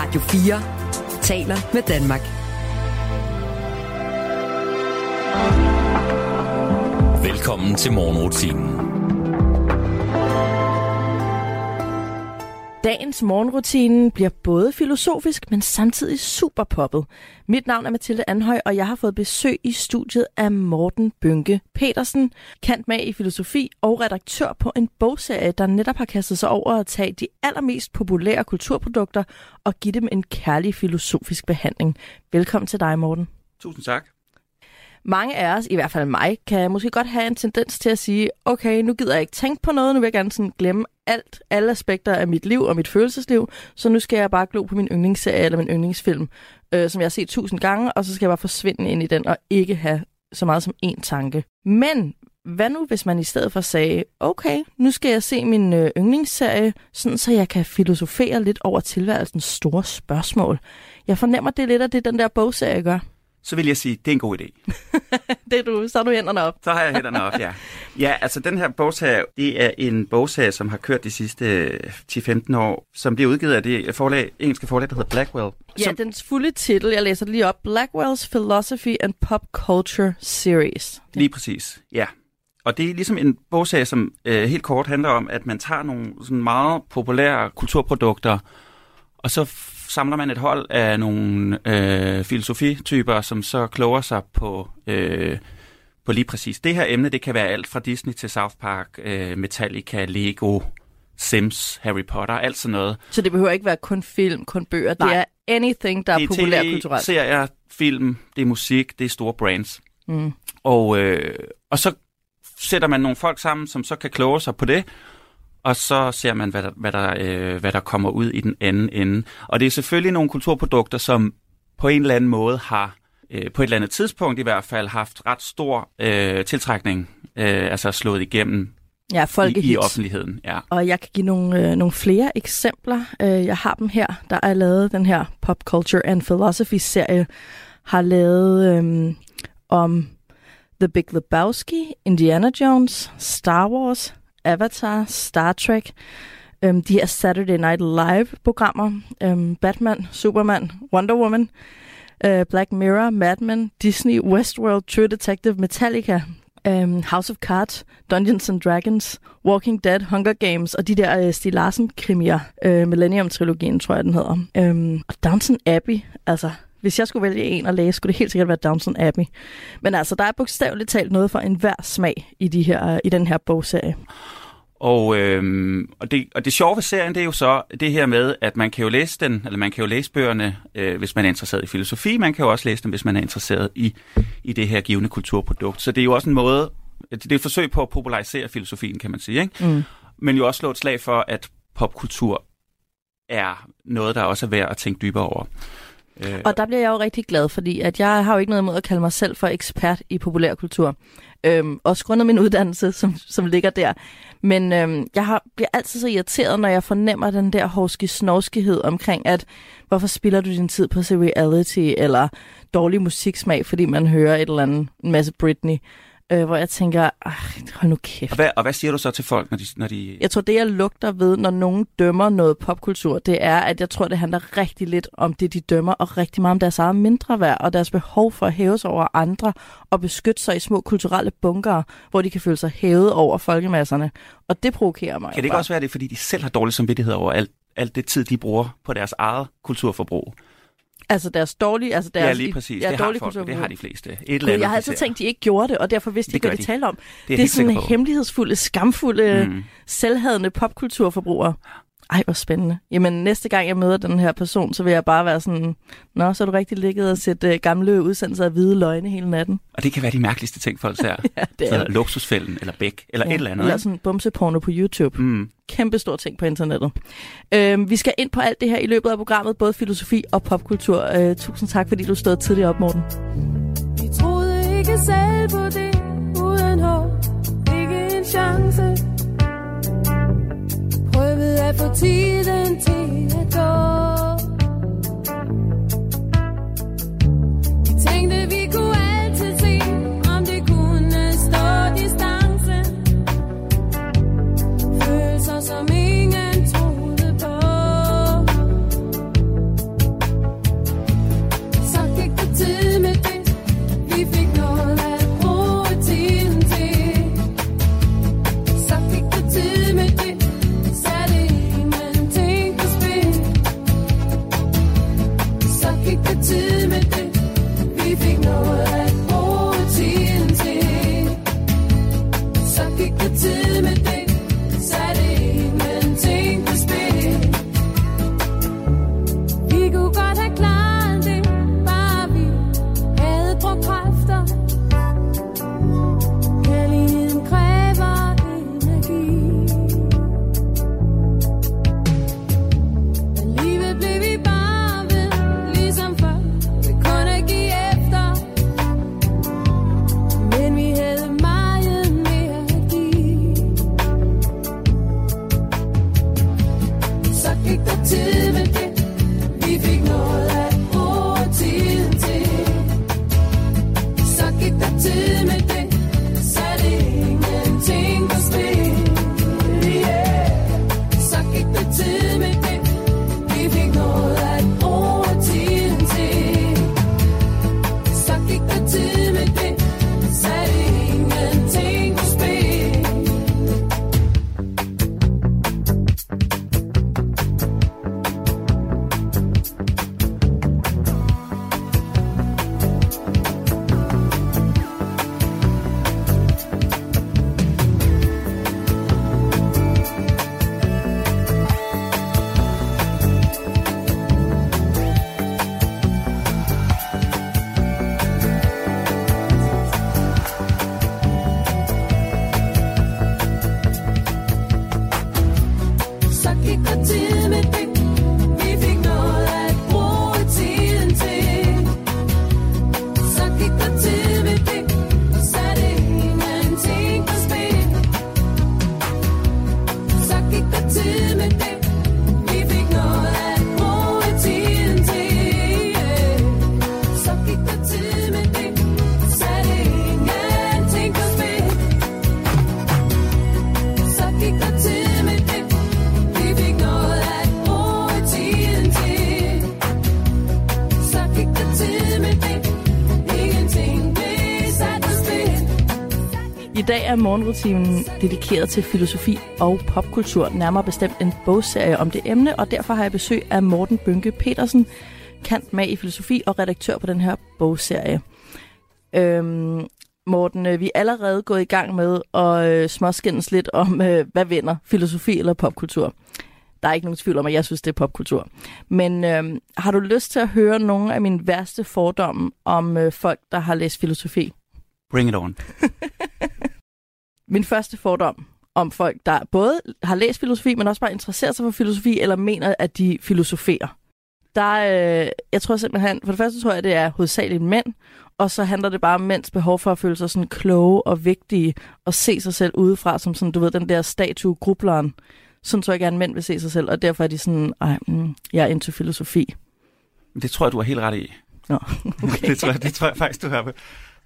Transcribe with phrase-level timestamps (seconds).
[0.00, 0.62] Radio 4
[1.22, 2.20] taler med Danmark.
[7.22, 8.99] Velkommen til morgenrutinen.
[12.84, 17.04] Dagens morgenrutine bliver både filosofisk, men samtidig super poppet.
[17.48, 21.60] Mit navn er Mathilde Anhøj, og jeg har fået besøg i studiet af Morten Bønke
[21.74, 22.32] Petersen,
[22.62, 26.72] kendt med i filosofi og redaktør på en bogserie, der netop har kastet sig over
[26.72, 29.24] at tage de allermest populære kulturprodukter
[29.64, 31.96] og give dem en kærlig filosofisk behandling.
[32.32, 33.28] Velkommen til dig, Morten.
[33.60, 34.06] Tusind tak.
[35.04, 37.98] Mange af os, i hvert fald mig, kan måske godt have en tendens til at
[37.98, 40.84] sige, okay, nu gider jeg ikke tænke på noget, nu vil jeg gerne sådan glemme
[41.06, 44.62] alt, alle aspekter af mit liv og mit følelsesliv, så nu skal jeg bare glo
[44.62, 46.28] på min yndlingsserie eller min yndlingsfilm,
[46.74, 49.06] øh, som jeg har set tusind gange, og så skal jeg bare forsvinde ind i
[49.06, 51.44] den og ikke have så meget som én tanke.
[51.64, 52.14] Men
[52.44, 55.90] hvad nu, hvis man i stedet for sagde, okay, nu skal jeg se min øh,
[55.96, 60.58] yndlingsserie, sådan så jeg kan filosofere lidt over tilværelsens store spørgsmål.
[61.06, 62.98] Jeg fornemmer, det lidt af det, den der bogserie gør.
[63.42, 64.72] Så vil jeg sige, det er en god idé.
[65.50, 66.54] det er du, så har du hænderne op.
[66.64, 67.52] Så har jeg hænderne op, ja.
[67.98, 71.78] Ja, altså den her bogserie, det er en bogserie, som har kørt de sidste
[72.12, 75.50] 10-15 år, som bliver udgivet af det forlag, engelske forlag, der hedder Blackwell.
[75.78, 80.14] Ja, som, dens fulde titel, jeg læser det lige op, Blackwell's Philosophy and Pop Culture
[80.18, 81.02] Series.
[81.14, 82.06] Lige præcis, ja.
[82.64, 85.82] Og det er ligesom en bogserie, som øh, helt kort handler om, at man tager
[85.82, 88.38] nogle sådan meget populære kulturprodukter,
[89.18, 89.44] og så
[89.90, 95.38] samler man et hold af nogle øh, filosofityper, som så kloger sig på, øh,
[96.06, 97.08] på lige præcis det her emne.
[97.08, 100.60] Det kan være alt fra Disney til South Park, øh, Metallica, Lego,
[101.16, 102.96] Sims, Harry Potter, alt sådan noget.
[103.10, 104.94] Så det behøver ikke være kun film, kun bøger.
[104.98, 105.08] Nej.
[105.08, 107.06] Det er anything, der er, er populærkulturelt.
[107.06, 109.80] Det er serier, film, det er musik, det er store brands.
[110.08, 110.32] Mm.
[110.64, 111.34] Og, øh,
[111.70, 111.92] og så
[112.60, 114.84] sætter man nogle folk sammen, som så kan kloge sig på det,
[115.62, 118.54] og så ser man, hvad der, hvad, der, øh, hvad der kommer ud i den
[118.60, 119.22] anden ende.
[119.48, 121.34] Og det er selvfølgelig nogle kulturprodukter, som
[121.78, 122.96] på en eller anden måde har,
[123.30, 127.70] øh, på et eller andet tidspunkt i hvert fald, haft ret stor øh, tiltrækning, øh,
[127.70, 128.74] altså slået igennem
[129.12, 129.26] ja,
[129.56, 130.40] i, i offentligheden.
[130.44, 130.58] Ja.
[130.70, 133.04] Og jeg kan give nogle, øh, nogle flere eksempler.
[133.22, 134.06] Øh, jeg har dem her.
[134.30, 137.26] Der er lavet den her Pop Culture and Philosophy-serie,
[137.82, 139.14] har lavet øh,
[139.68, 140.08] om
[140.80, 144.14] The Big Lebowski, Indiana Jones, Star Wars,
[144.44, 145.90] Avatar, Star Trek,
[146.64, 151.50] øhm, de her Saturday Night Live-programmer, øhm, Batman, Superman, Wonder Woman,
[152.24, 156.20] øh, Black Mirror, Mad Men, Disney, Westworld, True Detective, Metallica,
[156.66, 161.32] øhm, House of Cards, Dungeons and Dragons, Walking Dead, Hunger Games og de der øh,
[161.32, 164.36] Stig Larsen-krimier, øh, Millennium-trilogien, tror jeg, den hedder.
[164.56, 166.50] Øhm, og Downton Abbey, altså
[166.80, 169.24] hvis jeg skulle vælge en at læse, skulle det helt sikkert være Downton Abbey.
[169.80, 173.26] Men altså, der er bogstaveligt talt noget for enhver smag i, de her, i den
[173.26, 173.96] her bogserie.
[174.80, 178.06] Og, øhm, og, det, og det sjove ved serien, det er jo så det her
[178.06, 181.16] med, at man kan jo læse den, eller man kan jo læse bøgerne, øh, hvis
[181.16, 182.16] man er interesseret i filosofi.
[182.16, 183.94] Man kan jo også læse dem, hvis man er interesseret i,
[184.44, 185.82] i det her givende kulturprodukt.
[185.82, 186.70] Så det er jo også en måde,
[187.10, 189.40] det er et forsøg på at popularisere filosofien, kan man sige.
[189.40, 189.66] Ikke?
[189.66, 189.82] Mm.
[190.18, 192.44] Men jo også slå et slag for, at popkultur
[193.28, 195.44] er noget, der også er værd at tænke dybere over.
[196.26, 198.62] Øh, og der bliver jeg jo rigtig glad, fordi at jeg har jo ikke noget
[198.62, 200.96] imod at kalde mig selv for ekspert i populærkultur.
[201.44, 203.92] Øhm, også grundet min uddannelse, som, som ligger der.
[204.42, 208.84] Men øhm, jeg har, bliver altid så irriteret, når jeg fornemmer den der hårske snorskighed
[208.84, 209.44] omkring, at
[209.88, 212.28] hvorfor spiller du din tid på at se reality, eller
[212.74, 215.76] dårlig musiksmag, fordi man hører et eller andet, en masse Britney
[216.30, 217.10] øh, hvor jeg tænker,
[217.74, 218.32] hold nu kæft.
[218.32, 220.18] Og hvad, og hvad siger du så til folk, når de, når de...
[220.20, 223.90] Jeg tror, det jeg lugter ved, når nogen dømmer noget popkultur, det er, at jeg
[223.90, 226.96] tror, det handler rigtig lidt om det, de dømmer, og rigtig meget om deres eget
[226.96, 229.52] mindre værd, og deres behov for at hæve sig over andre,
[229.90, 234.10] og beskytte sig i små kulturelle bunker, hvor de kan føle sig hævet over folkemasserne.
[234.48, 235.32] Og det provokerer mig.
[235.32, 237.94] Kan det ikke også være det, fordi de selv har dårlig samvittighed over alt, alt
[237.94, 240.34] det tid, de bruger på deres eget kulturforbrug?
[241.10, 241.94] Altså deres dårlige...
[241.94, 242.82] Altså deres, ja, lige præcis.
[242.82, 244.10] Ja, det, har folk, det har de fleste.
[244.10, 246.32] Et eller andet, jeg har altid tænkt, at de ikke gjorde det, og derfor vidste
[246.32, 246.98] de ikke, hvad de, de talte om.
[247.28, 249.64] Det er, det er sådan hemmelighedsfulde, skamfulde, mm.
[249.86, 251.54] selvhadende popkulturforbrugere.
[252.10, 252.78] Ej, hvor spændende.
[252.90, 255.76] Jamen, næste gang jeg møder den her person, så vil jeg bare være sådan,
[256.14, 259.30] Nå, så er du rigtig ligget og set uh, gamle udsendelser af hvide løgne hele
[259.30, 259.60] natten.
[259.74, 261.08] Og det kan være de mærkeligste ting, folk ser.
[261.36, 263.64] ja, det er så, Luksusfælden, eller Bæk, eller ja, et eller andet.
[263.64, 265.22] Eller sådan bumseporno på YouTube.
[265.22, 265.50] Mm.
[265.68, 266.92] Kæmpe stor ting på internettet.
[267.56, 270.42] Uh, vi skal ind på alt det her i løbet af programmet, både filosofi og
[270.42, 271.04] popkultur.
[271.18, 273.02] Uh, tusind tak, fordi du stod tidligt op, Morten.
[274.02, 276.02] Vi troede ikke selv på det,
[276.42, 277.10] uden håb,
[277.74, 279.09] ikke en chance
[281.70, 283.70] at få tiden til at gå.
[287.86, 288.89] Vi tænkte, vi kunne
[456.90, 462.58] dag er morgenrutinen dedikeret til filosofi og popkultur, nærmere bestemt en bogserie om det emne,
[462.58, 464.86] og derfor har jeg besøg af Morten Bynke Petersen,
[465.44, 468.20] kant med i filosofi og redaktør på den her bogserie.
[469.14, 469.86] Øhm,
[470.26, 474.26] Morten, øh, vi er allerede gået i gang med at øh, småskændes lidt om, øh,
[474.32, 476.14] hvad vinder, filosofi eller popkultur.
[476.82, 478.48] Der er ikke nogen tvivl om, at jeg synes, det er popkultur.
[478.88, 479.44] Men øh,
[479.76, 483.58] har du lyst til at høre nogle af mine værste fordomme om øh, folk, der
[483.58, 484.52] har læst filosofi?
[485.10, 485.56] Bring it on.
[487.50, 491.64] min første fordom om folk, der både har læst filosofi, men også bare interesserer sig
[491.64, 493.96] for filosofi, eller mener, at de filosoferer.
[494.54, 494.74] Der,
[495.22, 497.86] øh, jeg tror simpelthen, for det første tror jeg, det er hovedsageligt mænd,
[498.38, 501.24] og så handler det bare om mænds behov for at føle sig sådan kloge og
[501.24, 501.74] vigtige,
[502.04, 505.14] og se sig selv udefra, som sådan, du ved, den der statue grubleren.
[505.62, 507.98] Sådan tror jeg gerne, mænd vil se sig selv, og derfor er de sådan, ej,
[508.08, 509.54] mm, jeg er into filosofi.
[510.42, 511.32] Det tror jeg, du har helt ret i.
[511.68, 511.74] Nå,
[512.22, 512.48] okay.
[512.48, 513.72] det, tror jeg, det tror jeg faktisk, du har.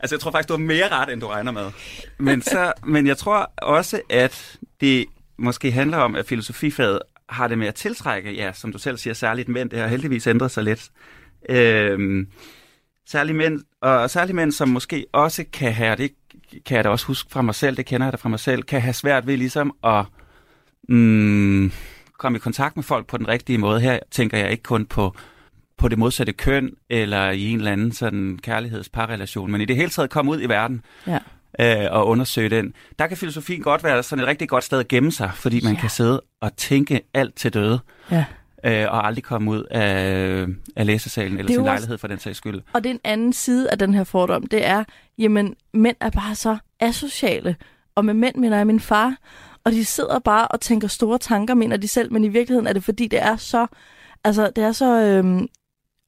[0.01, 1.71] Altså, jeg tror faktisk, du har mere ret, end du regner med.
[2.19, 5.07] Men, så, men jeg tror også, at det
[5.39, 9.15] måske handler om, at filosofifaget har det med at tiltrække, ja, som du selv siger,
[9.15, 9.71] særligt mænd.
[9.71, 10.91] Det har heldigvis ændret sig lidt.
[11.49, 12.29] Øhm,
[13.07, 16.13] særligt mænd, og særligt mænd, som måske også kan have, det
[16.67, 18.63] kan jeg da også huske fra mig selv, det kender jeg da fra mig selv,
[18.63, 20.05] kan have svært ved ligesom at
[20.89, 21.73] mm,
[22.19, 23.81] komme i kontakt med folk på den rigtige måde.
[23.81, 25.17] Her tænker jeg ikke kun på
[25.79, 29.91] på det modsatte køn, eller i en eller anden sådan kærlighedsparrelation, men i det hele
[29.91, 31.19] taget komme ud i verden Ja.
[31.85, 32.73] øh, og undersøge den.
[32.99, 35.75] Der kan filosofien godt være sådan et rigtig godt sted at gemme sig, fordi man
[35.75, 35.81] Ja.
[35.81, 38.25] kan sidde og tænke alt til døde, ja.
[38.65, 42.19] øh, og aldrig komme ud af, af læsesalen eller er sin også- lejlighed for den
[42.19, 42.61] sags skyld.
[42.73, 44.85] Og det er en anden side af den her fordom, det er,
[45.19, 47.57] jamen, mænd er bare så asociale.
[47.95, 49.17] Og med mænd mener jeg min far.
[49.65, 52.73] Og de sidder bare og tænker store tanker, mener de selv, men i virkeligheden er
[52.73, 53.67] det, fordi det er så,
[54.25, 55.49] altså, det er så øhm,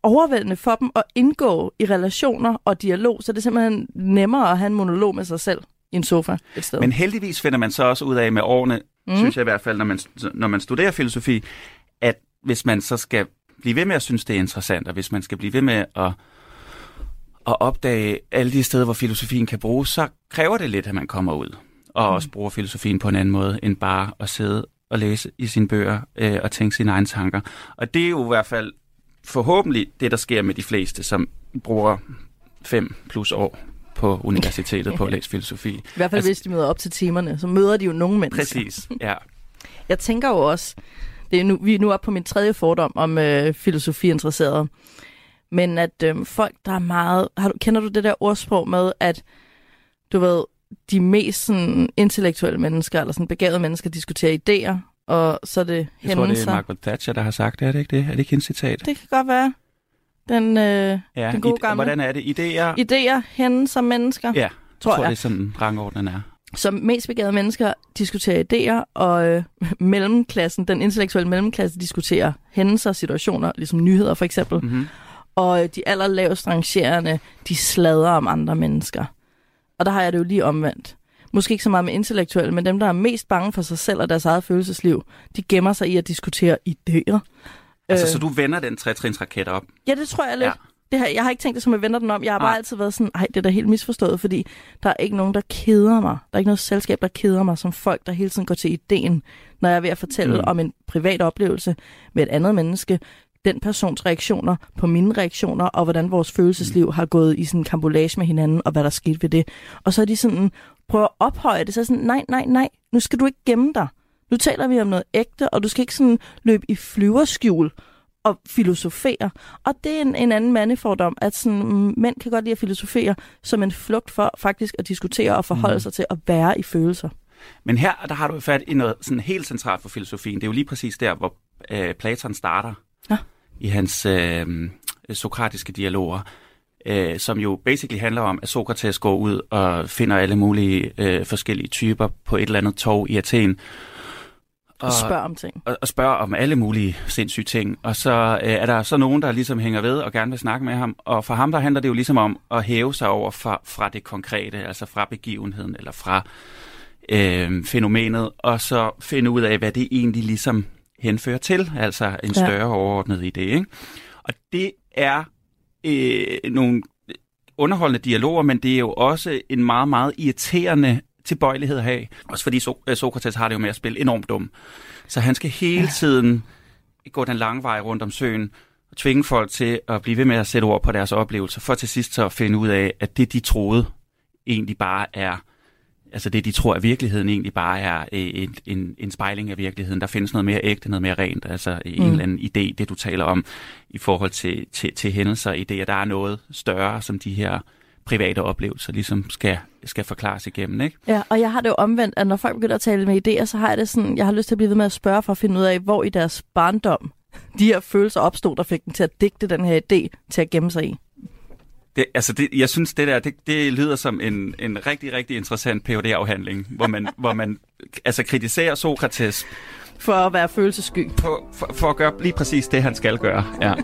[0.06, 4.58] overvældende for dem at indgå i relationer og dialog, så det er simpelthen nemmere at
[4.58, 6.80] have en monolog med sig selv i en sofa et sted.
[6.80, 9.12] Men heldigvis finder man så også ud af med årene, Mm.
[9.12, 9.18] mm.
[9.18, 9.98] synes jeg i hvert fald, når man,
[10.34, 11.42] når man studerer filosofi,
[12.00, 13.26] at hvis man så skal
[13.60, 15.84] blive ved med at synes, det er interessant, og hvis man skal blive ved med
[15.96, 16.12] at,
[17.46, 21.06] at opdage alle de steder, hvor filosofien kan bruges, så kræver det lidt, at man
[21.06, 21.56] kommer ud
[21.94, 25.46] og også bruger filosofien på en anden måde, end bare at sidde og læse i
[25.46, 27.40] sine bøger øh, og tænke sine egne tanker.
[27.76, 28.72] Og det er jo i hvert fald
[29.26, 31.28] forhåbentlig det, der sker med de fleste, som
[31.64, 31.96] bruger
[32.62, 33.58] fem plus år
[33.94, 35.70] på universitetet på at læse filosofi.
[35.70, 38.18] I hvert fald altså- hvis de møder op til timerne, så møder de jo nogle
[38.18, 38.60] mennesker.
[38.60, 39.14] Præcis, ja.
[39.88, 40.74] Jeg tænker jo også,
[41.30, 44.68] det er nu, vi er nu oppe på min tredje fordom om øh, filosofiinteresserede,
[45.50, 47.28] men at øh, folk, der er meget...
[47.36, 49.22] Har du, kender du det der ordsprog med, at
[50.12, 50.44] du ved,
[50.90, 55.88] de mest sådan, intellektuelle mennesker, eller sådan begavede mennesker, diskuterer idéer, og så er det
[56.04, 57.68] Jeg tror, det er Margaret Thatcher, der har sagt det.
[57.68, 58.04] Er det ikke det?
[58.04, 58.78] Er det ikke hendes citat?
[58.86, 59.54] Det kan godt være.
[60.28, 61.74] Den, øh, ja, den gode gamle.
[61.74, 62.20] Hvordan er det?
[62.22, 62.74] Idéer?
[62.80, 64.48] idéer, hændelser, mennesker, Ja,
[64.80, 65.10] tror jeg tror, jeg.
[65.10, 66.20] det er sådan, rangordnen er.
[66.54, 69.42] som mest begavede mennesker diskuterer idéer, og øh,
[69.80, 74.58] mellemklassen, den intellektuelle mellemklasse, diskuterer hændelser, situationer, ligesom nyheder for eksempel.
[74.62, 74.86] Mm-hmm.
[75.34, 79.04] Og øh, de allerlavest rangerende, de sladrer om andre mennesker.
[79.78, 80.96] Og der har jeg det jo lige omvendt.
[81.32, 84.00] Måske ikke så meget med intellektuelle, men dem, der er mest bange for sig selv
[84.00, 85.04] og deres eget følelsesliv,
[85.36, 87.18] de gemmer sig i at diskutere idéer.
[87.88, 88.12] Altså, Øh.
[88.12, 89.62] så du vender den trætrinsraket op.
[89.88, 90.46] Ja, det tror jeg lidt.
[90.46, 90.52] Ja.
[90.92, 92.24] Det her, jeg har ikke tænkt det som, at jeg vender den om.
[92.24, 92.56] Jeg har bare Nej.
[92.56, 94.46] altid været sådan, ej, det er da helt misforstået, fordi
[94.82, 96.10] der er ikke nogen, der keder mig.
[96.32, 98.72] Der er ikke noget selskab, der keder mig, som folk, der hele tiden går til
[98.72, 99.22] ideen,
[99.60, 100.38] når jeg er ved at fortælle Mm.
[100.38, 100.44] mm.
[100.46, 101.76] om en privat oplevelse
[102.14, 103.00] med et andet menneske,
[103.44, 107.64] den persons reaktioner på mine reaktioner, og hvordan vores følelsesliv har gået i sådan en
[107.64, 109.48] kambolage med hinanden, og hvad der skete ved det.
[109.84, 110.52] Og så er de sådan,
[110.88, 113.88] prøver at ophøje det, så sådan, nej, nej, nej, nu skal du ikke gemme dig.
[114.30, 117.70] Nu taler vi om noget ægte, og du skal ikke sådan løbe i flyverskjul
[118.24, 119.30] og filosofere.
[119.64, 122.58] Og det er en, en anden mandefordom, at sådan, mm, mænd kan godt lide at
[122.58, 125.80] filosofere som en flugt for faktisk at diskutere og forholde Mm.
[125.80, 127.08] sig til at være i følelser.
[127.64, 130.34] Men her, der har du fat i noget sådan helt centralt for filosofien.
[130.34, 131.34] Det er jo lige præcis der, hvor
[131.70, 132.74] øh, Platon starter
[133.10, 133.16] Ja.
[133.60, 134.46] i hans øh,
[135.12, 136.20] sokratiske dialoger,
[136.86, 141.26] øh, som jo basically handler om, at Sokrates går ud og finder alle mulige øh,
[141.26, 143.58] forskellige typer på et eller andet torv i Athen.
[144.80, 145.62] Og spørge om ting.
[145.64, 147.76] og, og spørger om alle mulige sindssyge ting.
[147.82, 150.64] Og så øh, er der så nogen, der ligesom hænger ved og gerne vil snakke
[150.66, 150.96] med ham.
[150.98, 153.88] Og for ham, der handler det jo ligesom om at hæve sig over fra, fra
[153.88, 156.26] det konkrete, altså fra begivenheden eller fra
[157.08, 160.66] øh, fænomenet, og så finde ud af, hvad det egentlig ligesom
[160.98, 162.46] henfører til, altså en Ja.
[162.46, 163.40] større overordnet idé.
[163.40, 163.64] Ikke?
[164.22, 165.24] Og det er
[165.86, 166.82] øh, nogle
[167.58, 172.06] underholdende dialoger, men det er jo også en meget, meget irriterende tilbøjelighed at have.
[172.28, 174.50] Også fordi so- øh, Sokrates har det jo med at spille enormt dum.
[175.08, 176.44] Så han skal hele tiden
[177.12, 178.50] gå den lange vej rundt om søen
[178.90, 181.74] og tvinge folk til at blive ved med at sætte ord på deres oplevelser, for
[181.74, 183.86] til sidst så at finde ud af, at det, de troede,
[184.46, 185.36] egentlig bare er,
[186.12, 189.58] altså det, de tror er virkeligheden, egentlig bare er øh, en, en, en spejling af
[189.58, 190.00] virkeligheden.
[190.00, 192.10] Der findes noget mere ægte, noget mere rent, altså en Mm.
[192.10, 193.44] eller anden idé, det du taler om,
[193.90, 195.84] i forhold til, til, til hændelser idéer.
[195.84, 197.58] Der er noget større, som de her
[198.04, 200.96] private oplevelser ligesom skal, skal forklares igennem, ikke?
[201.08, 203.44] Ja, og jeg har det jo omvendt, at når folk begynder at tale med idéer,
[203.44, 205.22] så har jeg det sådan, jeg har lyst til at blive ved med at spørge
[205.22, 207.12] for at finde ud af, hvor i deres barndom
[207.58, 210.50] de her følelser opstod, der fik dem til at digte den her idé til at
[210.50, 210.96] gemme sig i.
[211.96, 215.36] Det, altså det, jeg synes, det der, det, det lyder som en, en rigtig, rigtig
[215.36, 217.58] interessant phd afhandling hvor man, hvor man
[218.04, 219.46] altså kritiserer Sokrates
[219.98, 221.10] For at være følelsessky.
[221.16, 223.44] på, for, for at gøre lige præcis det, han skal gøre.
[223.62, 223.74] Ja.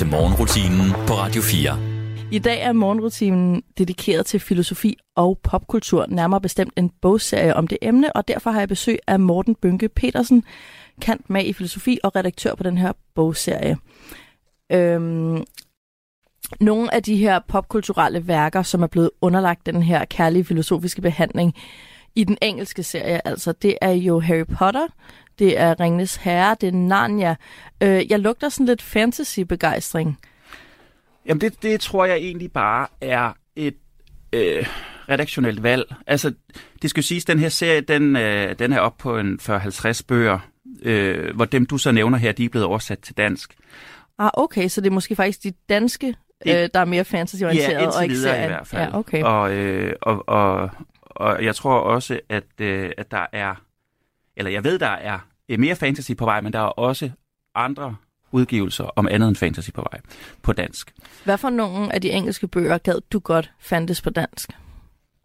[0.00, 1.78] Til morgenrutinen på Radio 4.
[2.32, 7.78] I dag er morgenrutinen dedikeret til filosofi og popkultur, nærmere bestemt en bogserie om det
[7.82, 10.44] emne, og derfor har jeg besøg af Morten Bynke Petersen,
[11.00, 13.76] kant med i filosofi og redaktør på den her bogserie.
[14.72, 15.44] Øhm,
[16.60, 21.54] nogle af de her popkulturelle værker, som er blevet underlagt den her kærlige filosofiske behandling
[22.14, 24.86] i den engelske serie, altså det er jo Harry Potter,
[25.38, 27.36] det er Ringnes Herre, det er Narnia.
[27.82, 30.18] Øh, jeg lugter sådan lidt fantasy-begejstring.
[31.26, 33.74] Jamen det, det tror jeg egentlig bare er et
[34.32, 34.66] øh,
[35.08, 35.94] redaktionelt valg.
[36.06, 36.32] Altså,
[36.82, 39.38] det skal jo siges, at den her serie, den, øh, den er op på en
[39.42, 40.38] 40-50 bøger,
[40.82, 43.54] øh, hvor dem du så nævner her, de er blevet oversat til dansk.
[44.18, 46.14] Ah, okay, så det er måske faktisk de danske,
[46.46, 48.82] øh, der er mere fantasy-orienteret, Ja, og ikke i hvert fald.
[48.82, 49.22] Ja, okay.
[49.22, 50.70] Og, øh, og, og,
[51.20, 53.54] og jeg tror også, at, øh, at der er,
[54.36, 57.10] eller jeg ved, der er øh, mere fantasy på vej, men der er også
[57.54, 57.96] andre
[58.32, 60.00] udgivelser om andet end fantasy på vej
[60.42, 60.94] på dansk.
[61.24, 64.50] Hvad for nogle af de engelske bøger gad du godt fandtes på dansk,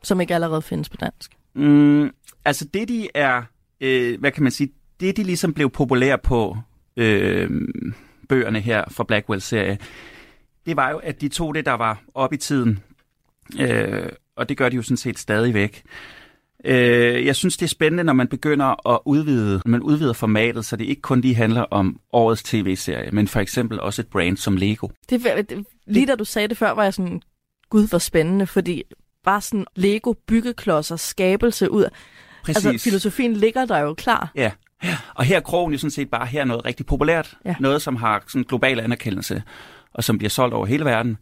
[0.03, 1.31] som ikke allerede findes på dansk?
[1.53, 2.11] Mm,
[2.45, 3.43] altså det, de er,
[3.81, 6.57] øh, hvad kan man sige, det de ligesom blev populære på,
[6.97, 7.49] øh,
[8.29, 9.77] bøgerne her fra Blackwell-serie,
[10.65, 12.79] det var jo, at de tog det, der var op i tiden,
[13.59, 15.83] øh, og det gør de jo sådan set stadigvæk.
[16.65, 20.65] Øh, jeg synes, det er spændende, når man begynder at udvide, når man udvider formatet,
[20.65, 24.37] så det ikke kun lige handler om årets tv-serie, men for eksempel også et brand
[24.37, 24.87] som Lego.
[25.09, 27.21] Det, det, lige da du sagde det før, var jeg sådan,
[27.69, 28.83] gud hvor spændende, fordi
[29.23, 31.85] bare sådan Lego byggeklodser, skabelse ud.
[32.43, 32.65] Præcis.
[32.65, 34.31] Altså filosofien ligger der jo klar.
[34.35, 34.51] Ja,
[35.15, 37.37] og her er krogen jo sådan set bare her noget rigtig populært.
[37.45, 37.55] Ja.
[37.59, 39.43] Noget, som har sådan global anerkendelse,
[39.93, 41.17] og som bliver solgt over hele verden.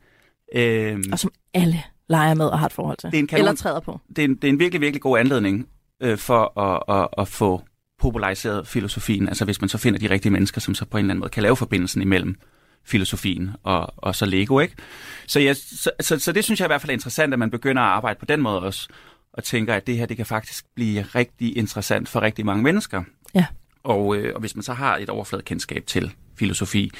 [0.56, 3.12] Øhm, Og som alle leger med og har et forhold til.
[3.12, 4.00] Det er en kanon- Eller træder på.
[4.16, 5.68] det, er en, det er en virkelig, virkelig god anledning
[6.02, 7.62] øh, for at, at, at få
[8.00, 9.28] populariseret filosofien.
[9.28, 11.30] Altså hvis man så finder de rigtige mennesker, som så på en eller anden måde
[11.30, 12.36] kan lave forbindelsen imellem
[12.86, 14.76] filosofien og, og så Lego, ikke?
[15.28, 17.52] Så, jeg, så, så, så det synes jeg i hvert fald er interessant, at man
[17.52, 18.88] begynder at arbejde på den måde også,
[19.34, 23.04] og tænker, at det her det kan faktisk blive rigtig interessant for rigtig mange mennesker.
[23.36, 23.46] Ja.
[23.84, 26.92] Og, øh, og hvis man så har et overfladekendskab til filosofi,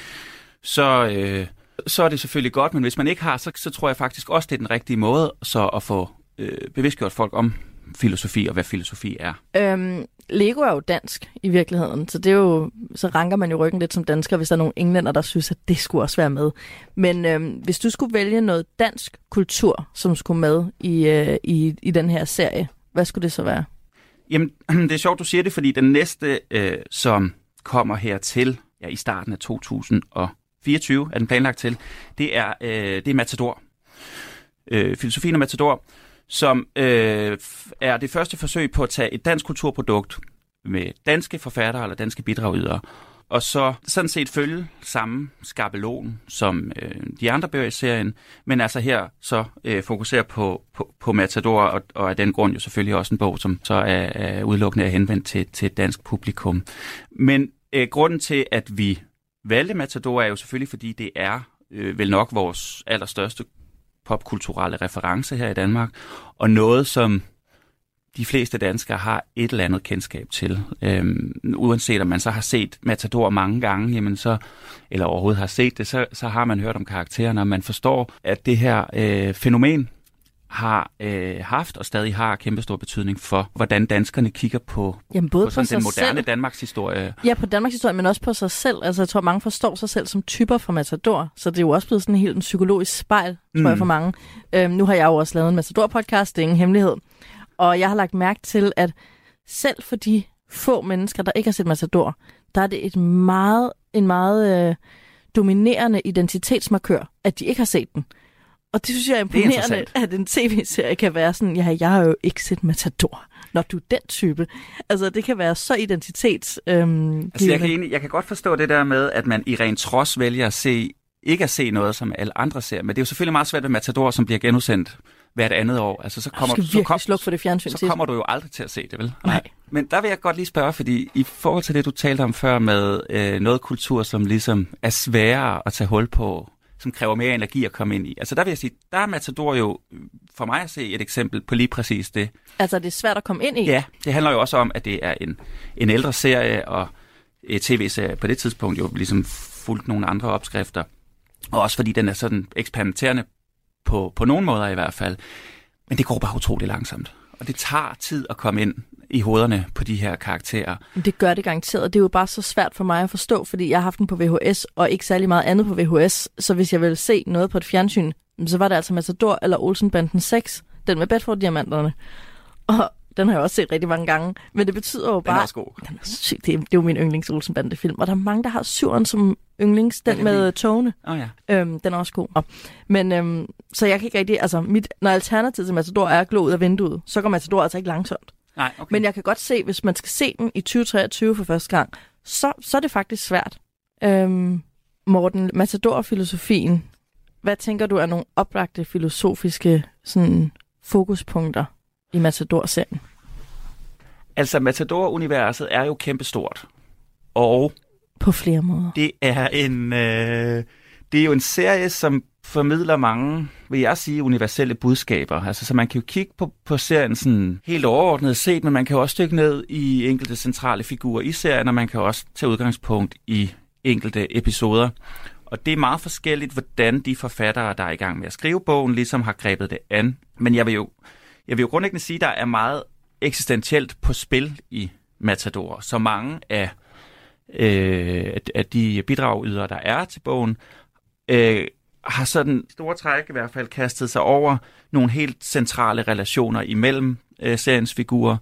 [0.62, 1.46] så, øh,
[1.86, 4.30] så er det selvfølgelig godt, men hvis man ikke har, så, så tror jeg faktisk
[4.30, 6.08] også, det er den rigtige måde så at få
[6.38, 7.54] øh, bevidstgjort folk om
[7.96, 9.32] filosofi og hvad filosofi er.
[9.56, 13.56] Øhm, Lego er jo dansk i virkeligheden, så det er jo, så ranker man jo
[13.56, 16.16] ryggen lidt som dansker, hvis der er nogle englænder, der synes, at det skulle også
[16.16, 16.50] være med.
[16.94, 21.74] Men øhm, hvis du skulle vælge noget dansk kultur, som skulle med i, øh, i,
[21.82, 23.64] i den her serie, hvad skulle det så være?
[24.30, 24.50] Jamen,
[24.88, 27.34] det er sjovt, du siger det, fordi den næste, øh, som
[27.64, 29.38] kommer her til ja, i starten af
[30.64, 31.78] 24 er den planlagt til,
[32.18, 33.62] det er, øh, det er Matador.
[34.70, 35.84] Øh, filosofien om Matador,
[36.28, 37.38] som øh,
[37.80, 40.18] er det første forsøg på at tage et dansk kulturprodukt
[40.64, 42.80] med danske forfattere eller danske bidragydere,
[43.28, 48.60] og så sådan set følge samme skabelon som øh, de andre bøger i serien, men
[48.60, 52.58] altså her så øh, fokusere på, på, på Matador, og, og af den grund jo
[52.58, 56.04] selvfølgelig også en bog, som så er, er udelukkende er henvendt til, til et dansk
[56.04, 56.62] publikum.
[57.10, 59.02] Men øh, grunden til, at vi
[59.44, 63.44] valgte Matador, er jo selvfølgelig, fordi det er øh, vel nok vores allerstørste
[64.04, 65.90] popkulturelle reference her i Danmark,
[66.38, 67.22] og noget, som
[68.16, 70.60] de fleste danskere har et eller andet kendskab til.
[70.82, 74.36] Øhm, uanset om man så har set Matador mange gange, jamen så,
[74.90, 78.12] eller overhovedet har set det, så, så har man hørt om karaktererne, og man forstår,
[78.24, 79.88] at det her øh, fænomen
[80.54, 85.46] har øh, haft og stadig har kæmpestor betydning for, hvordan danskerne kigger på, Jamen både
[85.46, 87.14] på på, sådan sig den moderne selv, Danmarks historie.
[87.24, 88.76] ja, på Danmarks historie, men også på sig selv.
[88.84, 91.70] Altså jeg tror, mange forstår sig selv som typer fra Matador, så det er jo
[91.70, 93.66] også blevet sådan en helt en psykologisk spejl, tror Mm.
[93.66, 94.12] jeg, for mange.
[94.52, 96.94] Øhm, nu har jeg jo også lavet en Matador-podcast, det er ingen hemmelighed.
[97.58, 98.92] Og jeg har lagt mærke til, at
[99.48, 102.16] selv for de få mennesker, der ikke har set Matador,
[102.54, 104.74] der er det et meget, en meget øh,
[105.36, 108.04] dominerende identitetsmarkør, at de ikke har set den.
[108.74, 109.92] Og det synes jeg er er imponerende, interessant.
[109.94, 113.76] at en tv-serie kan være sådan, ja, jeg har jo ikke set Matador, når du
[113.76, 114.46] er den type.
[114.88, 116.60] Altså, det kan være så identitets...
[116.66, 119.56] Øhm, Altså, jeg, kan egentlig, jeg kan godt forstå det der med, at man i
[119.56, 120.90] ren trods vælger at se,
[121.22, 122.82] ikke at se noget, som alle andre ser.
[122.82, 124.98] Men det er jo selvfølgelig meget svært ved Matador, som bliver genudsendt
[125.34, 126.02] hvert andet år.
[126.02, 128.22] Altså, så du kommer, skal så, kom, slukke for det fjernsyn så kommer du jo
[128.28, 129.12] aldrig til at se det, vel?
[129.24, 129.40] Nej.
[129.70, 132.34] Men der vil jeg godt lige spørge, fordi i forhold til det, du talte om
[132.34, 136.50] før med øh, noget kultur, som ligesom er sværere at tage hul på,
[136.84, 138.14] som kræver mere energi at komme ind i.
[138.18, 139.78] Altså der vil jeg sige, der er Matador jo
[140.34, 142.30] for mig at se et eksempel på lige præcis det.
[142.58, 143.64] Altså, det er svært at komme ind i.
[143.64, 145.40] Ja, det handler jo også om, at det er en,
[145.76, 146.88] en ældre serie, og
[147.42, 149.24] et tv-serie på det tidspunkt jo ligesom
[149.64, 150.84] fulgt nogle andre opskrifter.
[151.52, 153.24] Og også fordi den er sådan eksperimenterende
[153.84, 155.16] på, på nogle måder i hvert fald.
[155.88, 157.14] Men det går bare utrolig langsomt.
[157.32, 158.74] Og det tager tid at komme ind
[159.14, 160.76] i hovederne på de her karakterer.
[161.04, 161.92] Det gør det garanteret.
[161.92, 164.06] Det er jo bare så svært for mig at forstå, fordi jeg har haft den
[164.06, 166.28] på VHS, og ikke særlig meget andet på VHS.
[166.38, 168.12] Så hvis jeg vil se noget på et fjernsyn,
[168.46, 171.92] så var det altså Matador eller Olsenbanden 6, den med Bedford-diamanterne.
[172.66, 174.34] Og den har jeg også set rigtig mange gange.
[174.52, 175.42] Men det betyder jo Den er bare...
[175.42, 175.86] også god.
[175.88, 176.46] Den er sygt.
[176.46, 177.94] Det er, det er jo min yndlings Olsenbande-film.
[177.98, 180.00] Og der er mange, der har syveren som yndlings.
[180.00, 180.92] Den kan med togene.
[181.06, 181.28] Åh oh, ja.
[181.60, 182.42] Øhm, den er også god.
[182.88, 184.40] Men øhm, så jeg kan ikke rigtig...
[184.40, 187.62] Altså, mit, når alternativet til Matador er at glå ud af vinduet, så går Matador
[187.62, 188.32] altså ikke langsomt.
[188.56, 188.94] Nej, okay.
[188.94, 191.92] Men jeg kan godt se, hvis man skal se den i 2023 for første gang,
[192.24, 193.58] så, så er det faktisk svært.
[194.04, 194.62] Øhm,
[195.06, 196.84] Morten, Matador-filosofien.
[197.42, 201.64] Hvad tænker du er nogle oplagte filosofiske sådan, fokuspunkter
[202.12, 203.00] i Matador-serien?
[204.36, 206.66] Altså, Matador-universet er jo kæmpestort.
[207.34, 207.72] Og
[208.20, 208.90] På flere måder.
[208.96, 209.92] det er en...
[209.92, 210.64] Øh,
[211.12, 215.40] det er jo en serie, som formidler mange, vil jeg sige, universelle budskaber.
[215.46, 218.84] Altså, så man kan jo kigge på, på serien sådan helt overordnet set, men man
[218.84, 222.24] kan jo også dykke ned i enkelte centrale figurer i serien, og man kan også
[222.34, 223.50] tage udgangspunkt i
[223.84, 224.90] enkelte episoder.
[225.46, 228.60] Og det er meget forskelligt, hvordan de forfattere, der er i gang med at skrive
[228.60, 230.18] bogen, ligesom har grebet det an.
[230.38, 230.88] Men jeg vil jo,
[231.48, 232.82] jeg vil jo grundlæggende sige, at der er meget
[233.20, 235.80] eksistentielt på spil i Matador.
[235.80, 236.70] Så mange af,
[237.54, 240.56] øh, af- de bidragydere, der er til bogen,
[241.28, 241.66] øh,
[242.06, 244.56] har sådan store træk i hvert fald kastet sig over
[244.92, 248.36] nogle helt centrale relationer imellem øh, seriens figurer,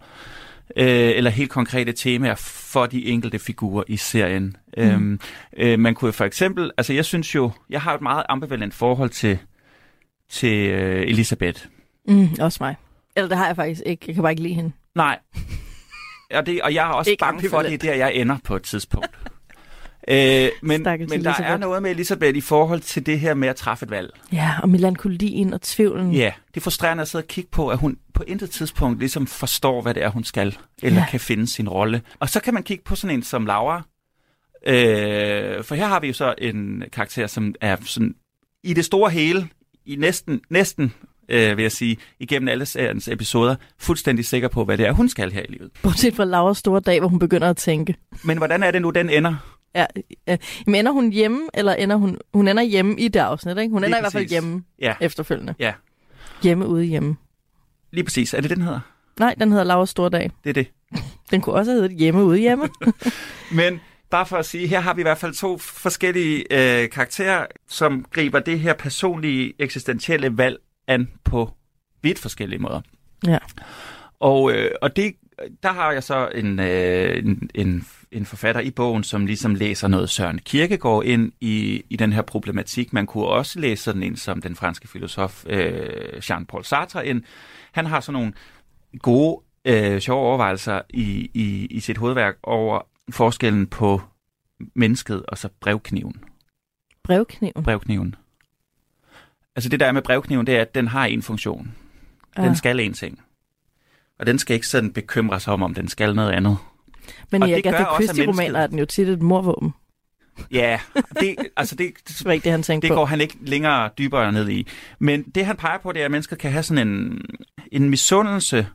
[0.76, 4.56] øh, eller helt konkrete temaer for de enkelte figurer i serien.
[4.76, 4.82] Mm.
[4.82, 5.20] Øhm,
[5.56, 9.10] øh, man kunne for eksempel, altså jeg synes jo, jeg har et meget ambivalent forhold
[9.10, 9.38] til,
[10.30, 11.66] til øh, Elisabeth.
[12.08, 12.76] Mm, også mig.
[13.16, 14.04] Eller det har jeg faktisk ikke.
[14.06, 14.72] Jeg kan bare ikke lide hende.
[14.94, 15.18] Nej.
[16.34, 18.38] Og, det, og jeg er også Ikke bange for, at det er der, jeg ender
[18.44, 19.08] på et tidspunkt.
[20.08, 23.48] Øh, men Stakkels men der er noget med Elisabeth i forhold til det her med
[23.48, 24.10] at træffe et valg.
[24.32, 26.12] Ja, og melankolien og tvivlen.
[26.12, 29.26] Ja, det er frustrerende at sidde og kigge på, at hun på intet tidspunkt ligesom
[29.26, 31.06] forstår, hvad det er, hun skal, eller ja.
[31.10, 32.02] kan finde sin rolle.
[32.18, 33.82] Og så kan man kigge på sådan en som Laura,
[34.66, 38.14] øh, for her har vi jo så en karakter, som er sådan,
[38.64, 39.48] i det store hele,
[39.86, 40.92] i næsten, næsten
[41.28, 45.08] øh, vil jeg sige, igennem alle seriens episoder, fuldstændig sikker på, hvad det er, hun
[45.08, 45.70] skal her i livet.
[45.82, 47.94] Bortset fra Lauras store dag, hvor hun begynder at tænke.
[48.24, 49.51] Men hvordan er det nu, den ender?
[49.74, 49.86] Ja,
[50.28, 52.18] øh, men ender hun hjemme, eller ender hun...
[52.34, 53.70] Hun ender hjemme i det afsnit, ikke?
[53.72, 54.30] Hun Lige ender i hvert fald præcis.
[54.30, 55.54] hjemme Ja, efterfølgende.
[55.58, 55.72] Ja.
[56.42, 57.16] Hjemme ude hjemme.
[57.90, 58.34] lige præcis.
[58.34, 58.80] Er det den hedder?
[59.18, 60.30] Nej, den hedder Lauras store dag.
[60.44, 60.66] Det er det.
[61.30, 62.68] Den kunne også have heddet hjemme ude hjemme.
[63.52, 63.80] Men
[64.10, 68.04] bare for at sige, her har vi i hvert fald to forskellige øh, karakterer, som
[68.10, 70.56] griber det her personlige, eksistentielle valg
[70.88, 71.50] an på
[72.02, 72.80] vidt forskellige måder.
[73.26, 73.38] ja.
[74.20, 75.14] Og, øh, og det,
[75.62, 79.88] der har jeg så en, øh, en, en, en forfatter i bogen, som ligesom læser
[79.88, 82.92] noget Søren Kierkegaard ind i, i den her problematik.
[82.92, 87.22] Man kunne også læse sådan en som den franske filosof øh, Jean-Paul Sartre ind.
[87.72, 88.32] Han har sådan nogle
[88.98, 94.00] gode, øh, sjove overvejelser i, i, i sit hovedværk over forskellen på
[94.74, 96.24] mennesket og så brevkniven.
[97.04, 97.62] Brevkniven.
[97.62, 98.14] brevkniven.
[99.56, 101.74] Altså det der er med brevkniven, det er, at den har en funktion.
[102.36, 102.54] Den Ja.
[102.54, 103.22] skal en ting.
[104.18, 106.58] Og den skal ikke sådan bekymre sig om, om den skal noget andet.
[107.30, 109.74] Men og i Agatha Christie-romaner er den jo tit et morvåben.
[110.52, 110.80] Ja,
[111.20, 112.94] det, altså det, Det var ikke det, han tænkte det på.
[112.94, 114.66] går han ikke længere dybere ned i.
[114.98, 117.20] Men det han peger på, det er, at mennesker kan have sådan en,
[117.72, 118.66] en misundelse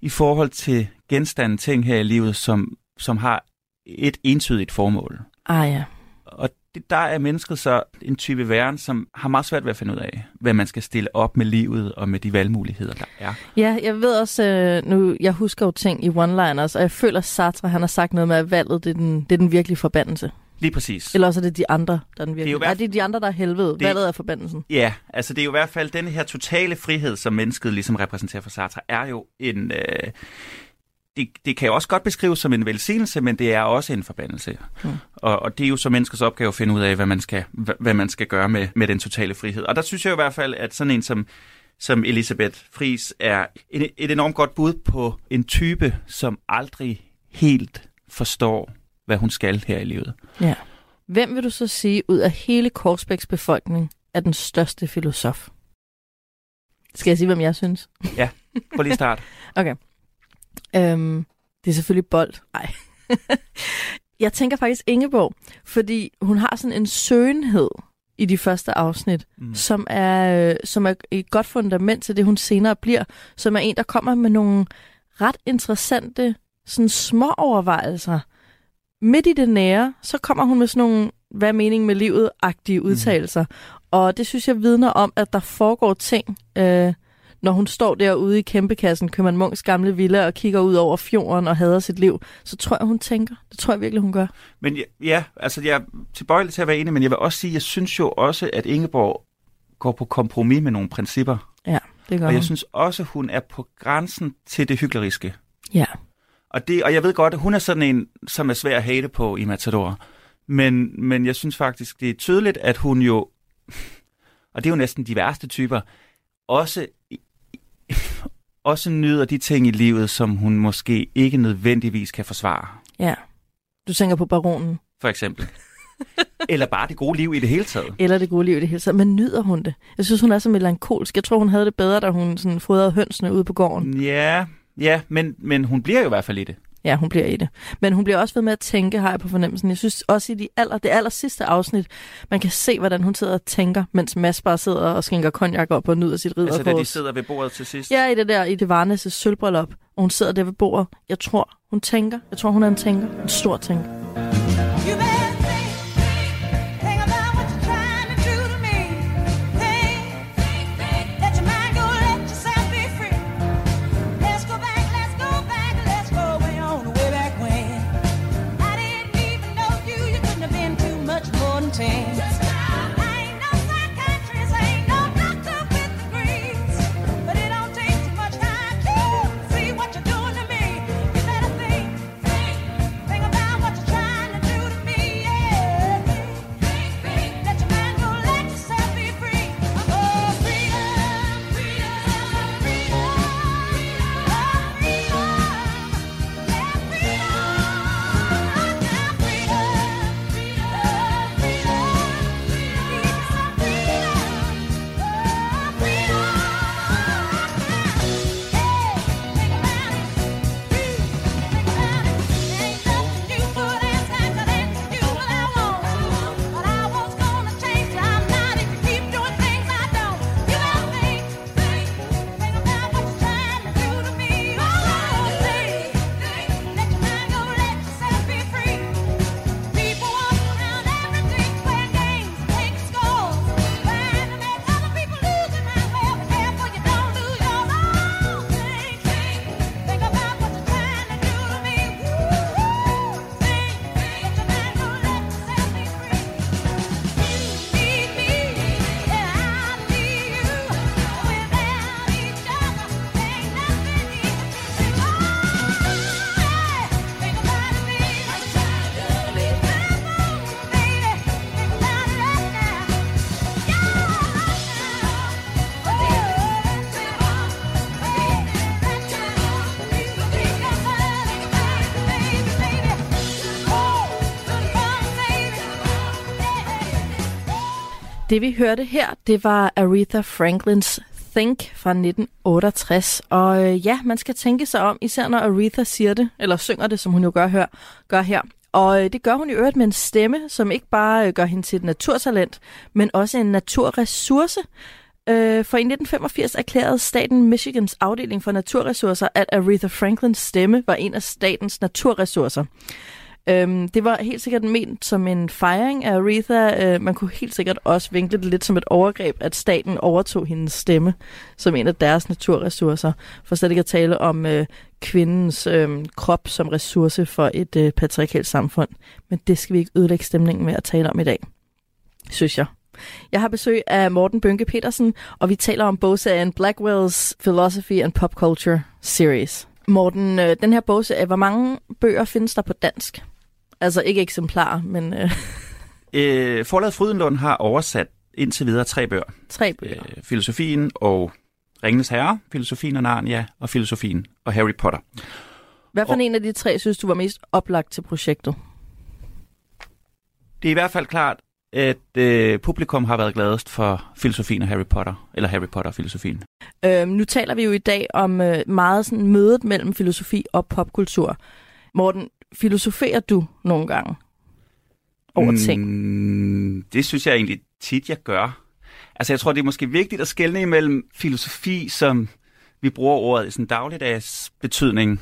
[0.00, 3.44] i forhold til genstande ting her i livet, som, som har
[3.86, 5.20] et entydigt formål.
[5.46, 5.84] Ah ja.
[6.24, 9.76] Og det, der er mennesket så en type væren, som har meget svært ved at
[9.76, 13.04] finde ud af, hvad man skal stille op med livet og med de valgmuligheder, der
[13.18, 13.34] er.
[13.56, 17.18] Ja, jeg ved også, øh, nu, jeg husker jo ting i one-liners, og jeg føler,
[17.18, 19.52] at Sartre han har sagt noget med, at valget det er, den, det er den
[19.52, 20.30] virkelige forbandelse.
[20.58, 21.14] Lige præcis.
[21.14, 22.52] Eller også er det de andre, der er den virkelige.
[22.52, 23.72] jo Det hvert- er, det er de andre, der er helvede.
[23.72, 24.64] Det- Valget er forbandelsen.
[24.70, 27.96] Ja, altså det er jo i hvert fald den her totale frihed, som mennesket ligesom
[27.96, 29.72] repræsenterer for Sartre, er jo en...
[29.72, 30.10] Øh,
[31.16, 34.02] det, det kan jo også godt beskrives som en velsignelse, men det er også en
[34.02, 34.58] forbandelse.
[34.84, 34.90] Mm.
[35.14, 37.44] Og, og det er jo så menneskets opgave at finde ud af, hvad man skal,
[37.80, 39.62] hvad, man skal gøre med, med den totale frihed.
[39.62, 41.26] Og der synes jeg i hvert fald, at sådan en som,
[41.78, 47.88] som Elisabeth Fris er en, et enormt godt bud på en type, som aldrig helt
[48.08, 48.72] forstår,
[49.06, 50.14] hvad hun skal her i livet.
[50.40, 50.54] Ja.
[51.06, 55.48] Hvem vil du så sige, ud af hele Korsbæks befolkning, er den største filosof?
[56.94, 57.88] Skal jeg sige, hvem jeg synes?
[58.76, 59.22] Prøv lige start.
[60.76, 61.26] Øhm,
[61.64, 62.32] det er selvfølgelig Bold.
[62.52, 62.72] Nej.
[64.20, 67.68] jeg tænker faktisk Ingeborg, fordi hun har sådan en søgenhed
[68.18, 69.54] i de første afsnit, Mm.
[69.54, 73.04] som er, øh, som er et godt fundament til det, hun senere bliver,
[73.36, 74.66] som er en, der kommer med nogle
[75.20, 76.34] ret interessante
[76.66, 78.20] sådan små overvejelser.
[79.00, 82.82] Midt i det nære, så kommer hun med sådan nogle, hvad er meningen med livet-agtige
[82.82, 83.44] udtalelser.
[83.90, 86.94] Og det synes jeg vidner om, at der foregår ting, øh,
[87.42, 91.48] når hun står derude i kæmpekassen, Købmann Munks gamle villa, og kigger ud over fjorden
[91.48, 93.34] og hader sit liv, så tror jeg, hun tænker.
[93.50, 94.26] Det tror jeg virkelig, hun gør.
[94.60, 95.80] Men ja, ja, altså jeg er
[96.14, 98.66] tilbøjelig til at være enig, men jeg vil også sige, jeg synes jo også, at
[98.66, 99.24] Ingeborg
[99.78, 101.52] går på kompromis med nogle principper.
[101.66, 101.78] Ja,
[102.08, 102.44] det gør Og jeg hun.
[102.44, 105.34] synes også, hun er på grænsen til det hykleriske.
[105.74, 105.86] Ja.
[106.50, 108.82] Og, det, og jeg ved godt, at hun er sådan en, som er svær at
[108.82, 109.98] hate på i Matador.
[110.46, 113.16] Men, men jeg synes faktisk, det er tydeligt, at hun jo,
[114.54, 115.80] og det er jo næsten de værste typer,
[116.48, 116.86] også,
[118.64, 122.66] også nyder de ting i livet, som hun måske ikke nødvendigvis kan forsvare.
[122.98, 123.14] Ja.
[123.88, 124.78] Du tænker på baronen.
[125.00, 125.46] For eksempel.
[126.48, 127.94] Eller bare det gode liv i det hele taget.
[127.98, 128.96] Eller det gode liv i det hele taget.
[128.96, 129.74] Men nyder hun det?
[129.96, 131.16] Jeg synes, hun er så melankolsk.
[131.16, 134.00] Jeg tror, hun havde det bedre, da hun sådan fodrede hønsene ude på gården.
[134.00, 134.46] Ja,
[134.78, 136.56] ja men, men hun bliver jo i hvert fald i det.
[136.84, 137.48] Ja, hun bliver i det.
[137.80, 139.68] Men hun bliver også ved med at tænke, har jeg på fornemmelsen.
[139.68, 141.86] Jeg synes også i de aller, det aller sidste afsnit,
[142.30, 145.70] man kan se, hvordan hun sidder og tænker, mens Mads bare sidder og skænker konjak
[145.70, 146.88] op og nyder sit Altså da de ridderkors.
[146.88, 147.90] sidder ved bordet til sidst.
[147.90, 149.68] Ja, i det der, i det Varnes sølvbryllup.
[149.96, 150.86] Og hun sidder der ved bordet.
[151.08, 152.18] Jeg tror, hun tænker.
[152.30, 153.22] Jeg tror, hun er en tænker.
[153.22, 154.31] En stor tænker.
[278.32, 281.00] Det vi hørte her, det var Aretha Franklins
[281.36, 283.22] Think fra 1968.
[283.30, 286.86] Og øh, ja, man skal tænke sig om, især når Aretha siger det, eller synger
[286.86, 287.66] det, som hun jo gør her.
[288.08, 288.40] Gør her.
[288.72, 291.44] Og øh, det gør hun i øvrigt med en stemme, som ikke bare øh, gør
[291.44, 292.60] hende til et naturtalent,
[292.92, 294.60] men også en naturressource.
[295.28, 300.94] Øh, for i 1985 erklærede staten Michigans afdeling for naturressourcer, at Aretha Franklins stemme var
[300.94, 302.64] en af statens naturressourcer.
[303.48, 306.94] Øhm, det var helt sikkert ment som en fejring af Aretha.
[306.94, 310.46] Øh, man kunne helt sikkert også vinkle det lidt som et overgreb, at staten overtog
[310.46, 311.14] hendes stemme
[311.56, 313.12] som en af deres naturressourcer.
[313.44, 314.66] For slet ikke at tale om øh,
[315.00, 318.88] kvindens øh, krop som ressource for et øh, patriarkalt samfund.
[319.30, 321.38] Men det skal vi ikke ødelægge stemningen med at tale om i dag,
[322.30, 322.66] synes jeg.
[323.32, 328.12] Jeg har besøg af Morten Bønke Petersen, og vi taler om bogserien Blackwell's Philosophy and
[328.12, 329.68] Pop Culture Series.
[329.88, 333.22] Morten, øh, den her bogserie, hvor mange bøger findes der på dansk?
[333.82, 335.30] Altså ikke eksemplarer, men øh,
[336.14, 339.22] Øh, Forlaget Frydenlund har oversat indtil videre tre bøger.
[339.48, 340.02] tre bøger.
[340.16, 341.32] Øh, filosofien og
[341.84, 344.98] Ringenes Herre, Filosofien og Narnia og Filosofien og Harry Potter.
[345.92, 348.54] Hvad for og- en af de tre synes du var mest oplagt til projektet?
[350.62, 351.40] Det er i hvert fald klart,
[351.72, 355.94] at øh, publikum har været gladest for filosofien og Harry Potter, eller Harry Potter og
[355.94, 356.42] filosofien.
[356.84, 360.66] Øh, nu taler vi jo i dag om øh, meget sådan mødet mellem filosofi og
[360.66, 361.36] popkultur.
[361.94, 364.14] Morten, filosoferer du nogle gange
[365.34, 365.86] over ting?
[365.86, 368.62] Mm, det synes jeg egentlig tit, jeg gør.
[369.16, 372.28] Altså jeg tror, det er måske vigtigt at skelne imellem filosofi, som
[372.80, 375.20] vi bruger ordet i sådan dagligdags betydning.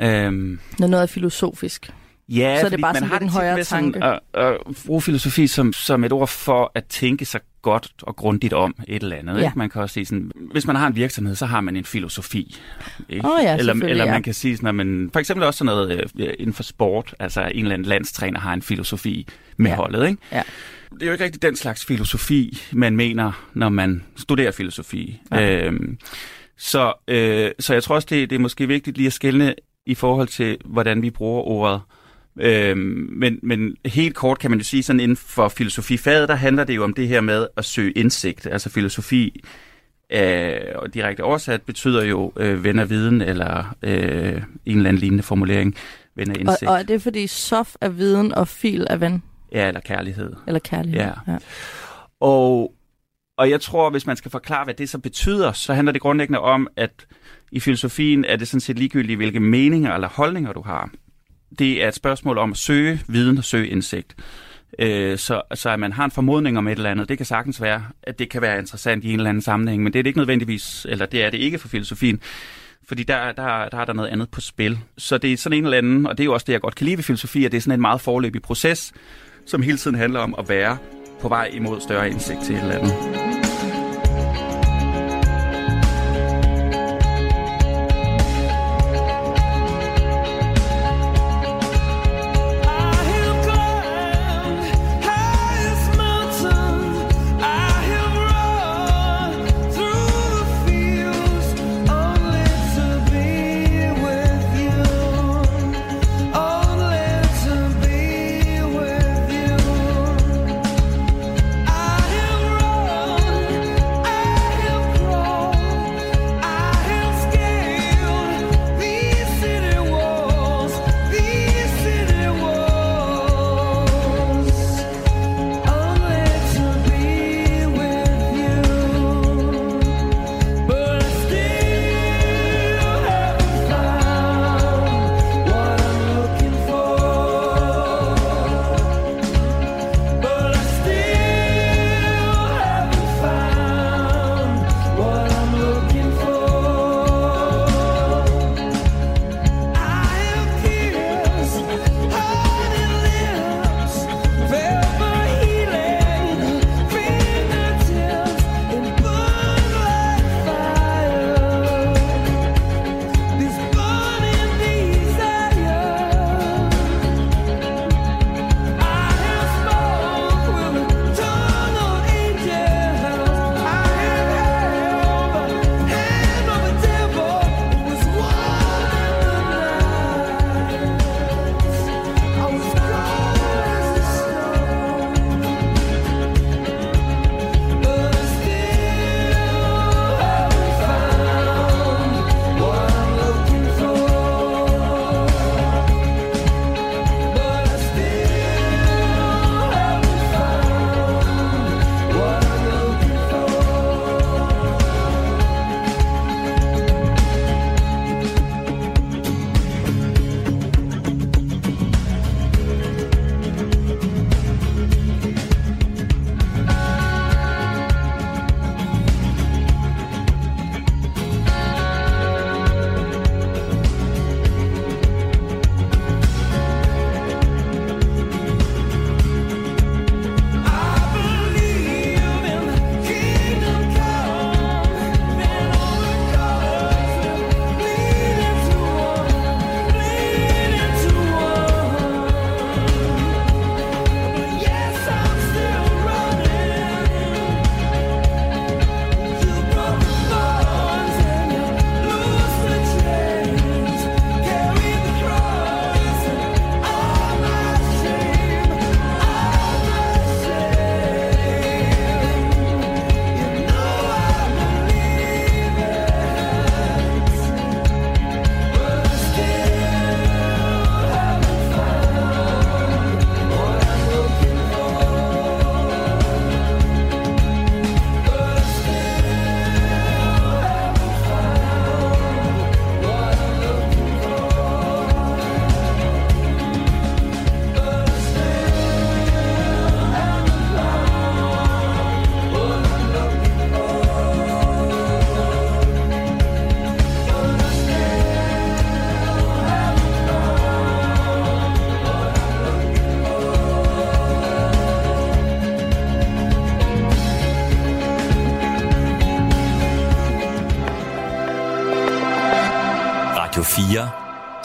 [0.00, 1.94] Øhm, Når noget er filosofisk.
[2.36, 4.04] Ja, Så er det bare man sådan har lidt en højere med sådan tanke.
[4.06, 8.52] At, at bruge filosofi som, som et ord for at tænke sig godt og grundigt
[8.52, 9.38] om et eller andet.
[9.40, 9.44] Ja.
[9.44, 9.58] Ikke?
[9.58, 12.56] Man kan også sige sådan, hvis man har en virksomhed, så har man en filosofi.
[13.08, 13.26] Ikke?
[13.26, 14.10] Åh ja, eller, eller ja.
[14.10, 17.40] man kan sige sådan, man, for eksempel også sådan noget øh, inden for sport, altså
[17.54, 19.76] en eller anden landstræner har en filosofi med Ja.
[19.76, 20.08] holdet.
[20.08, 20.22] Ikke?
[20.32, 20.42] Ja.
[20.94, 25.20] Det er jo ikke rigtig den slags filosofi, man mener, når man studerer filosofi.
[25.30, 25.42] Nej.
[25.52, 25.98] Øhm,
[26.58, 29.54] så, øh, så jeg tror også, det, det er måske vigtigt lige at skelne
[29.86, 31.80] i forhold til, hvordan vi bruger ordet.
[32.40, 36.64] Øhm, men, men helt kort kan man jo sige, sådan inden for filosofifaget, der handler
[36.64, 38.46] det jo om det her med at søge indsigt.
[38.46, 39.44] Altså filosofi,
[40.12, 44.98] øh, og direkte oversat, betyder jo øh, ven af viden, eller øh, en eller anden
[45.00, 45.76] lignende formulering,
[46.16, 46.70] ven af Og, indsigt.
[46.70, 49.22] og er det fordi sof er viden og fil er ven?
[49.52, 50.32] Ja, eller kærlighed.
[50.46, 51.00] Eller kærlighed?
[51.00, 51.32] Ja.
[51.32, 51.38] ja.
[52.20, 52.74] Og,
[53.38, 56.40] og jeg tror, hvis man skal forklare, hvad det så betyder, så handler det grundlæggende
[56.40, 57.06] om, at
[57.52, 60.90] i filosofien er det sådan set ligegyldigt, hvilke meninger eller holdninger du har.
[61.58, 64.16] Det er et spørgsmål om at søge viden og søge indsigt.
[64.78, 67.62] Øh, så, så at man har en formodning om et eller andet, det kan sagtens
[67.62, 70.10] være, at det kan være interessant i en eller anden sammenhæng, men det er det
[70.10, 72.20] ikke nødvendigvis, eller det er det ikke for filosofien,
[72.88, 74.78] fordi der, der, der er der noget andet på spil.
[74.98, 76.74] Så det er sådan en eller anden, og det er jo også det, jeg godt
[76.74, 78.92] kan lide ved filosofi, at det er sådan en meget forløbig proces,
[79.46, 80.78] som hele tiden handler om at være
[81.20, 83.41] på vej imod større indsigt til et eller andet.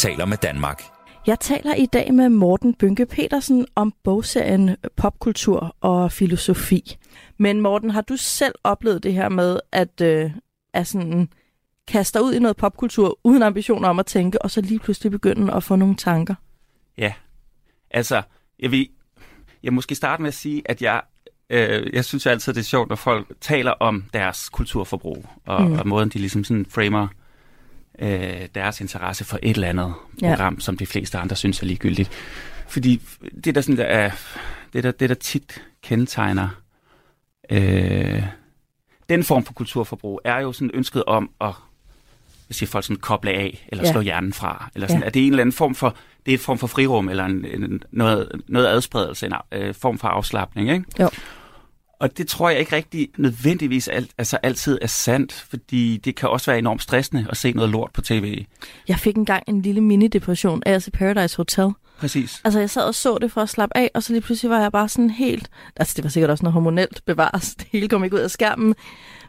[0.07, 0.83] Taler med Danmark.
[1.27, 6.97] Jeg taler i dag med Morten Bynke Petersen om bogserien Popkultur og filosofi.
[7.37, 10.31] Men Morten, har du selv oplevet det her med at, øh,
[10.73, 11.29] at sådan,
[11.87, 15.11] kaste dig ud i noget popkultur uden ambitioner om at tænke, og så lige pludselig
[15.11, 16.35] begynde at få nogle tanker?
[16.97, 17.13] Ja,
[17.91, 18.21] altså,
[18.59, 18.89] jeg vil
[19.63, 21.01] jeg måske starte med at sige, at jeg,
[21.49, 25.73] øh, jeg synes altid, det er sjovt, når folk taler om deres kulturforbrug, og, Mm.
[25.73, 27.09] og måden, de ligesom sådan framer øh,
[28.55, 30.29] deres interesse for et eller andet Ja.
[30.29, 32.09] program, som de fleste andre synes er ligegyldigt.
[32.67, 33.01] Fordi
[33.43, 34.11] det, der, sådan, der er,
[34.73, 36.49] det, der, det, der tit kendetegner
[37.51, 38.23] øh,
[39.09, 41.51] den form for kulturforbrug, er jo sådan ønsket om at
[42.49, 43.91] jeg siger folk sådan koble af, eller Ja.
[43.91, 44.69] slå hjernen fra.
[44.75, 45.07] Eller sådan, Ja.
[45.07, 45.95] at det er en eller anden form for,
[46.25, 49.97] det er et form for frirum, eller en, en, noget, noget adspredelse, en øh, form
[49.99, 50.71] for afslappning.
[50.71, 50.85] Ikke?
[50.99, 51.09] Jo.
[51.99, 56.29] Og det tror jeg ikke rigtig nødvendigvis alt, altså altid er sandt, fordi det kan
[56.29, 58.45] også være enormt stressende at se noget lort på tv.
[58.87, 61.69] Jeg fik engang en lille mini-depression af at se Paradise Hotel.
[61.99, 62.41] Præcis.
[62.43, 64.61] Altså, jeg sad og så det for at slappe af, og så lige pludselig var
[64.61, 65.49] jeg bare sådan helt...
[65.75, 67.55] Altså, det var sikkert også noget hormonelt bevares.
[67.59, 68.75] Det hele kom ikke ud af skærmen.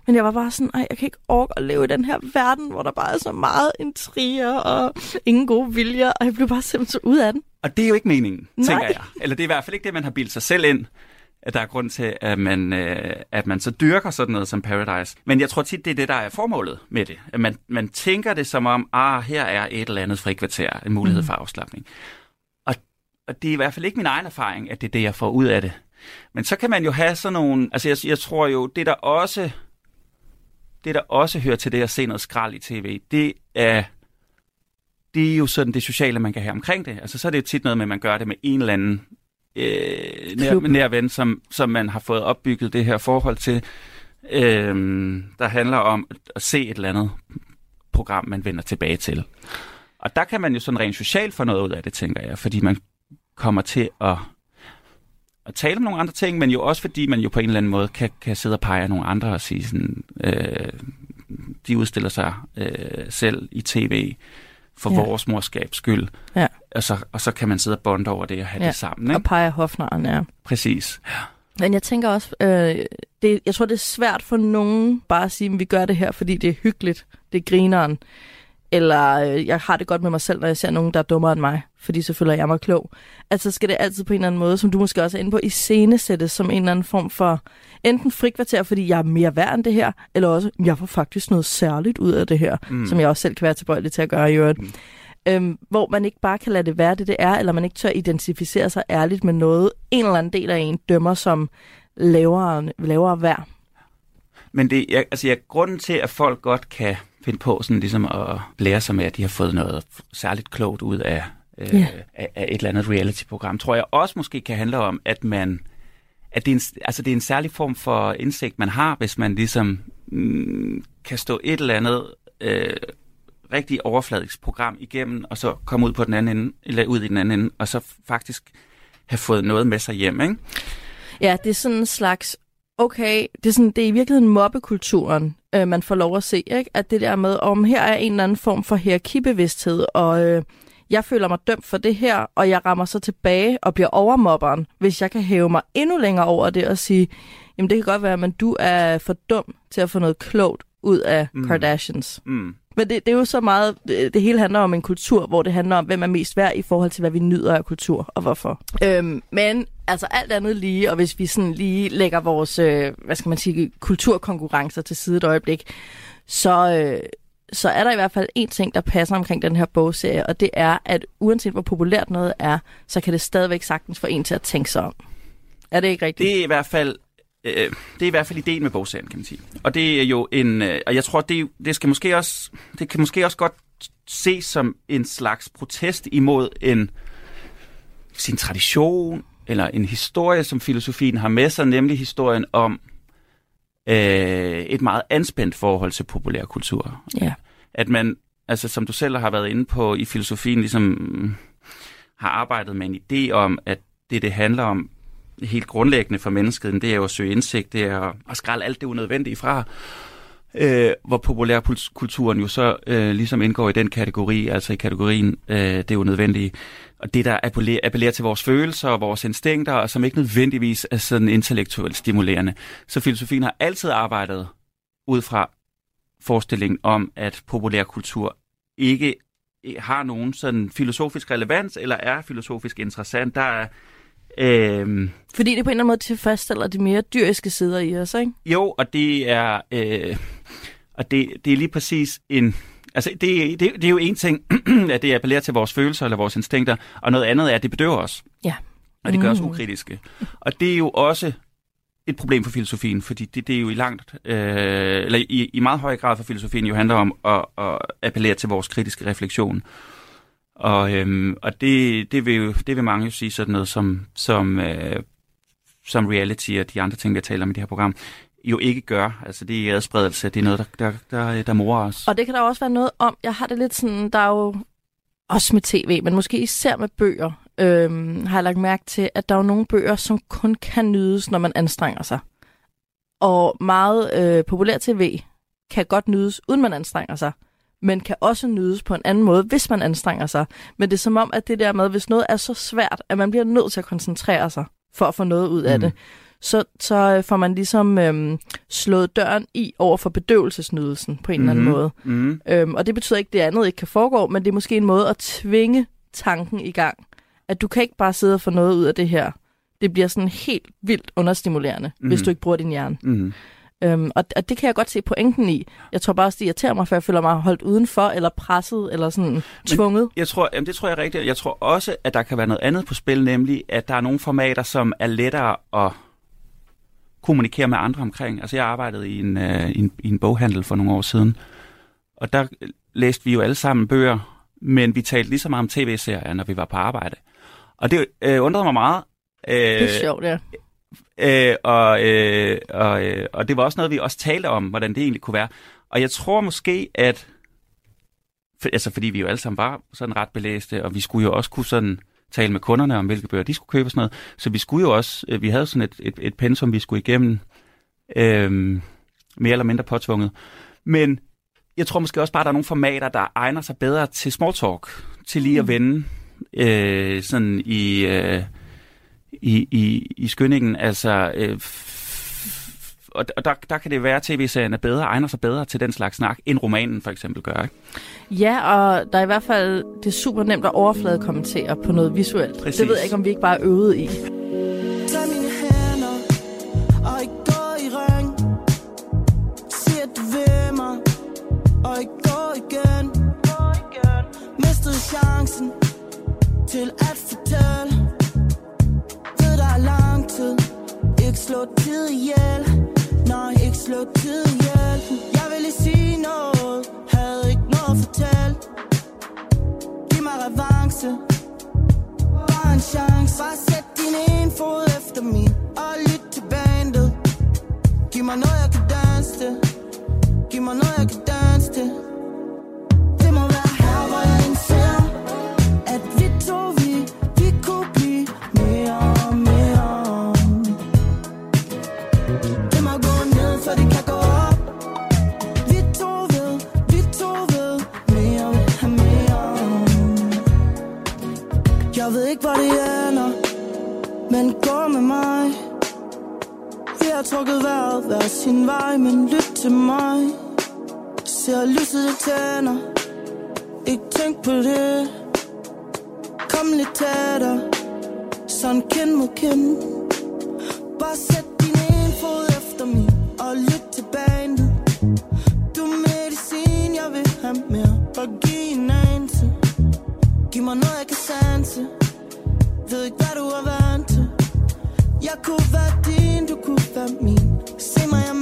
[0.06, 2.18] Men jeg var bare sådan, ej, jeg kan ikke orke at leve i den her
[2.34, 4.94] verden, hvor der bare er så meget intriger og
[5.26, 7.42] ingen gode viljer, og jeg blev bare simpelthen så ud af den.
[7.62, 8.66] Og det er jo ikke meningen, Nej.
[8.66, 9.00] tænker jeg.
[9.20, 10.86] Eller det er i hvert fald ikke det, man har bildt sig selv ind,
[11.42, 14.62] at der er grund til, at man, øh, at man så dyrker sådan noget som
[14.62, 15.16] Paradise.
[15.24, 17.18] Men jeg tror tit, det er det, der er formålet med det.
[17.32, 20.92] At man, man tænker det som om, ah, her er et eller andet frikvarter, en
[20.92, 21.26] mulighed Mhm.
[21.26, 21.86] for afslappning.
[22.66, 22.74] Og,
[23.28, 25.14] og det er i hvert fald ikke min egen erfaring, at det er det, jeg
[25.14, 25.72] får ud af det.
[26.34, 27.68] Men så kan man jo have sådan nogle...
[27.72, 29.50] Altså, jeg, jeg tror jo, det der også...
[30.84, 33.82] Det, der også hører til det at se noget skrald i tv, det er
[35.14, 36.98] det er jo sådan det sociale, man kan have omkring det.
[37.00, 38.72] Altså, så er det jo tit noget med, at man gør det med en eller
[38.72, 39.06] anden
[39.58, 43.62] øh, nær, nær ven, som, som man har fået opbygget det her forhold til,
[44.30, 44.74] øh,
[45.38, 47.10] der handler om at se et eller andet
[47.92, 49.24] program, man vender tilbage til.
[49.98, 52.38] Og der kan man jo sådan rent socialt få noget ud af det, tænker jeg,
[52.38, 52.76] fordi man
[53.34, 54.16] kommer til at,
[55.46, 57.58] at tale om nogle andre ting, men jo også fordi man jo på en eller
[57.58, 60.72] anden måde kan, kan sidde og pege nogle andre og sige sådan, øh,
[61.66, 64.14] de udstiller sig øh, selv i tv
[64.76, 65.00] for ja.
[65.00, 66.08] vores morskabs skyld.
[66.36, 66.46] Ja.
[66.74, 68.64] Og, så, og så kan man sidde og bonde over det og have Ja.
[68.64, 68.70] ja.
[68.70, 69.10] det sammen.
[69.10, 69.28] Og Ikke?
[69.28, 70.20] pege hofnaren, ja.
[70.44, 71.00] Præcis.
[71.60, 72.76] Men jeg tænker også, øh,
[73.22, 75.96] det, jeg tror, det er svært for nogen bare at sige, at vi gør det
[75.96, 77.98] her, fordi det er hyggeligt, det er grineren.
[78.72, 81.02] Eller øh, jeg har det godt med mig selv, når jeg ser nogen, der er
[81.04, 82.90] dummere end mig, fordi så føler jeg mig klog.
[83.30, 85.30] Altså skal det altid på en eller anden måde, som du måske også er inde
[85.30, 87.42] på, i scenesættes som en eller anden form for
[87.84, 91.30] enten frikvarter, fordi jeg er mere værd end det her, eller også, jeg får faktisk
[91.30, 92.86] noget særligt ud af det her, mm.
[92.86, 94.58] som jeg også selv kan være tilbøjelig til at gøre i øvrigt.
[94.58, 94.72] Mm.
[95.26, 97.74] Øhm, hvor man ikke bare kan lade det være det, det er, eller man ikke
[97.74, 101.50] tør identificere sig ærligt med noget, en eller anden del af en dømmer som
[101.96, 103.48] lavere, lavere værd.
[104.52, 108.04] Men det, jeg, altså, jeg, grunden til, at folk godt kan finde på sådan ligesom
[108.04, 111.22] at lære sig med, at de har fået noget særligt klogt ud af,
[111.58, 111.86] øh, Ja.
[112.14, 115.60] af, af et eller andet reality-program, tror jeg også måske kan handle om, at man
[116.32, 119.18] at det er, en, altså det er en særlig form for indsigt, man har, hvis
[119.18, 122.76] man ligesom mm, kan stå et eller andet øh,
[123.52, 127.08] rigtig overfladisk program igennem, og så komme ud på den anden ende, eller ud i
[127.08, 128.50] den anden ende, og så faktisk
[129.06, 130.36] have fået noget med sig hjem, ikke?
[131.20, 132.36] Ja, det er sådan en slags,
[132.78, 136.42] okay, det er, sådan, det er i virkeligheden mobbekulturen, øh, man får lov at se,
[136.46, 136.70] ikke?
[136.74, 140.42] At det der med, om her er en eller anden form for hierarkibevidsthed, og øh,
[140.90, 144.66] jeg føler mig dømt for det her, og jeg rammer så tilbage og bliver overmobberen,
[144.78, 147.08] hvis jeg kan hæve mig endnu længere over det og sige,
[147.58, 150.62] jamen det kan godt være, men du er for dum til at få noget klogt
[150.82, 151.46] ud af mm.
[151.46, 152.20] Kardashians.
[152.26, 152.54] Mm.
[152.76, 155.42] Men det, det er jo så meget, det, det hele handler om en kultur, hvor
[155.42, 158.10] det handler om, hvem er mest værd i forhold til, hvad vi nyder af kultur,
[158.14, 158.60] og hvorfor.
[158.82, 163.16] Øhm, men altså alt andet lige, og hvis vi sådan lige lægger vores, øh, hvad
[163.16, 165.62] skal man sige, kulturkonkurrencer til side et øjeblik,
[166.26, 167.08] så, øh,
[167.52, 170.40] så er der i hvert fald en ting, der passer omkring den her bogserie, og
[170.40, 174.24] det er, at uanset hvor populært noget er, så kan det stadigvæk sagtens få en
[174.24, 174.94] til at tænke sig om.
[175.70, 176.28] Er det ikke rigtigt?
[176.28, 176.96] Det er i hvert fald
[177.56, 179.40] øh, det er i hvert fald ideen med bogserien, kan man sige.
[179.62, 182.88] Og det er jo en, øh, og jeg tror, det, det skal måske også, det
[182.88, 183.54] kan måske også godt
[184.06, 186.90] ses som en slags protest imod en
[188.12, 192.80] sin tradition eller en historie, som filosofien har med sig, nemlig historien om
[193.88, 197.02] øh, et meget anspændt forhold til populærkultur.
[197.20, 197.34] Ja.
[197.74, 198.16] At man,
[198.48, 201.36] altså som du selv har været inde på i filosofien, ligesom
[202.18, 203.78] har arbejdet med en idé om, at
[204.10, 204.90] det, det handler om
[205.42, 208.80] helt grundlæggende for mennesket, det er jo at søge indsigt, det er at skralde alt
[208.80, 209.64] det unødvendige fra,
[210.54, 215.58] øh, hvor populærkulturen jo så øh, ligesom indgår i den kategori, altså i kategorien øh,
[215.58, 216.52] det unødvendige,
[216.98, 220.86] og det, der appellerer, appellerer til vores følelser og vores instinkter, og som ikke nødvendigvis
[220.90, 222.54] er sådan intellektuelt stimulerende.
[222.86, 224.48] Så filosofien har altid arbejdet
[225.06, 225.50] ud fra
[226.20, 228.36] forestillingen om, at populærkultur
[228.78, 229.14] ikke
[229.78, 233.34] har nogen sådan filosofisk relevans, eller er filosofisk interessant.
[233.34, 233.66] Der er,
[234.38, 238.14] øh, Fordi det på en eller anden måde tilfredsstiller de mere dyriske sider i os,
[238.14, 238.32] ikke?
[238.46, 240.16] jo, og det er, øh,
[240.94, 242.54] og det, det er lige præcis en,
[242.94, 244.40] altså det, det, det er jo en ting,
[244.92, 247.70] at det appellerer til vores følelser eller vores instinkter, og noget andet er, at det
[247.70, 248.22] bedøver os.
[248.44, 248.54] Ja.
[249.04, 249.46] Og det gør os Mm.
[249.46, 250.00] ukritiske.
[250.40, 251.32] Og det er jo også
[252.06, 254.36] et problem for filosofien, fordi det, det er jo i langt, øh,
[255.04, 258.48] eller i, i meget høj grad for filosofien jo handler om at, at appellere til
[258.48, 259.62] vores kritiske refleksion.
[260.58, 264.06] Og, øhm, og det, det, vil jo, det vil mange jo sige sådan noget som,
[264.14, 265.02] som, øh,
[265.86, 267.94] som reality og de andre ting, vi har talt om i det her program,
[268.44, 269.22] jo ikke gør.
[269.26, 272.08] Altså det er adspredelse, det er noget, der, der, der, der morer os.
[272.08, 273.16] Og det kan der også være noget om.
[273.22, 274.54] Jeg har det lidt sådan, der er jo
[275.28, 279.28] også med tv, men måske især med bøger, øhm, har jeg lagt mærke til, at
[279.28, 282.18] der er jo nogle bøger, som kun kan nydes, når man anstrenger sig.
[283.20, 285.20] Og meget øh, populær tv
[285.70, 287.32] kan godt nydes, uden man anstrenger sig,
[287.82, 290.46] men kan også nydes på en anden måde, hvis man anstrenger sig.
[290.76, 293.18] Men det er som om, at det der med, hvis noget er så svært, at
[293.18, 294.64] man bliver nødt til at koncentrere sig
[294.94, 295.80] for at få noget ud af Mm.
[295.80, 295.92] det,
[296.40, 301.40] så, så øh, får man ligesom øhm, slået døren i over for bedøvelsesnydelsen på en
[301.40, 301.58] mm-hmm.
[301.58, 302.14] eller anden Mhm.
[302.14, 302.30] måde.
[302.38, 302.40] Mm.
[302.48, 304.76] Øhm, og det betyder ikke, at det andet ikke kan foregå, men det er måske
[304.76, 306.98] en måde at tvinge tanken i gang.
[307.48, 309.30] At du kan ikke bare sidde og få noget ud af det her.
[309.80, 312.08] Det bliver sådan helt vildt understimulerende, mm.
[312.08, 312.24] hvis Mhm.
[312.24, 312.98] du ikke bruger din hjerne.
[313.02, 313.32] Mm.
[313.84, 315.66] Øhm, og, og det kan jeg godt se pointen i.
[315.92, 318.92] Jeg tror bare også, det irriterer mig, for jeg føler mig holdt udenfor, eller presset,
[318.92, 320.08] eller sådan tvunget.
[320.16, 321.26] Jeg tror, jamen det tror jeg rigtigt.
[321.26, 324.00] Jeg tror også, at der kan være noget andet på spil, nemlig at der er
[324.00, 325.92] nogle formater, som er lettere at
[327.22, 328.40] kommunikere med andre omkring.
[328.40, 331.36] Altså jeg arbejdede i en, øh, i en, i en boghandel for nogle år siden,
[332.16, 332.46] og der
[332.94, 336.44] læste vi jo alle sammen bøger, men vi talte lige så meget om tv-serier, når
[336.44, 337.16] vi var på arbejde.
[337.76, 339.04] Og det øh, undrede mig meget.
[339.48, 340.38] Øh, Det er sjovt, ja.
[341.20, 344.94] Øh, og, øh, og, øh, og det var også noget, vi også talte om, hvordan
[344.94, 345.48] det egentlig kunne være.
[345.90, 347.28] Og jeg tror måske, at...
[348.62, 351.32] For, altså, fordi vi jo alle sammen var sådan ret belæste, og vi skulle jo
[351.32, 351.98] også kunne sådan
[352.32, 354.12] tale med kunderne om, hvilke bøger de skulle købe og sådan noget.
[354.38, 355.26] Så vi skulle jo også...
[355.28, 357.38] øh, Vi havde sådan et, et, et pensum, vi skulle igennem,
[358.16, 358.50] øh,
[359.36, 360.30] mere eller mindre påtvunget.
[360.86, 361.20] Men
[361.76, 364.32] jeg tror måske også bare, at der er nogle formater, der egner sig bedre til
[364.32, 364.86] small talk,
[365.26, 366.04] til lige at vende
[366.54, 368.06] øh, sådan i...
[368.06, 368.42] Øh,
[369.42, 370.76] i, i, i skyndingen.
[370.76, 371.98] Altså, øh, f-
[373.08, 375.80] og og der, der kan det være, at tv-serien er bedre, egner sig bedre til
[375.80, 377.62] den slags snak, end romanen for eksempel gør.
[377.62, 377.74] Ikke?
[378.30, 381.92] Ja, og der er i hvert fald, det er super nemt at overflade kommentere på
[381.92, 382.58] noget visuelt.
[382.58, 382.80] Præcis.
[382.80, 384.08] Det ved jeg ikke, om vi ikke bare er øvet i.
[387.04, 387.32] Og ikke
[391.84, 393.10] og gå igen
[394.58, 395.72] Mistede chancen
[396.68, 396.90] til
[401.48, 402.62] slå tid ihjel.
[403.26, 405.00] Nej, ikke slå tid ihjel.
[405.36, 406.90] Jeg vil lige sige noget.
[407.08, 408.54] Havde ikke noget at fortælle.
[410.10, 411.08] Giv mig revanche.
[412.48, 413.34] Bare en chance.
[413.42, 417.12] Bare sæt din ene fod efter min Og lyt til bandet.
[418.12, 419.52] Giv mig noget, jeg kan danse til.
[420.50, 422.07] Giv mig noget, jeg kan danse til.
[442.30, 442.70] Ikke, hvor det
[443.08, 443.30] ender,
[444.30, 445.50] men gå med mig.
[447.00, 450.28] Vi har trukket vejret hver sin vej, men lyt til mig.
[451.24, 452.76] Ser lyset i tænder,
[453.86, 455.08] ikke tænk på det.
[456.48, 457.60] Kom lidt tættere,
[458.46, 459.76] sådan kind mod kind.
[460.98, 463.10] Bare sæt din ene fod efter min,
[463.40, 464.72] og lyt til bandet.
[465.76, 468.00] Du er medicin, jeg vil have mere.
[468.14, 469.52] Bare giv en anelse.
[470.52, 471.86] Giv mig noget, jeg kan sanse
[472.90, 474.28] ved ikke, hvad du har vant til.
[475.22, 477.60] Jeg kunne være din, du kunne være min.
[477.78, 478.32] Se mig, jeg er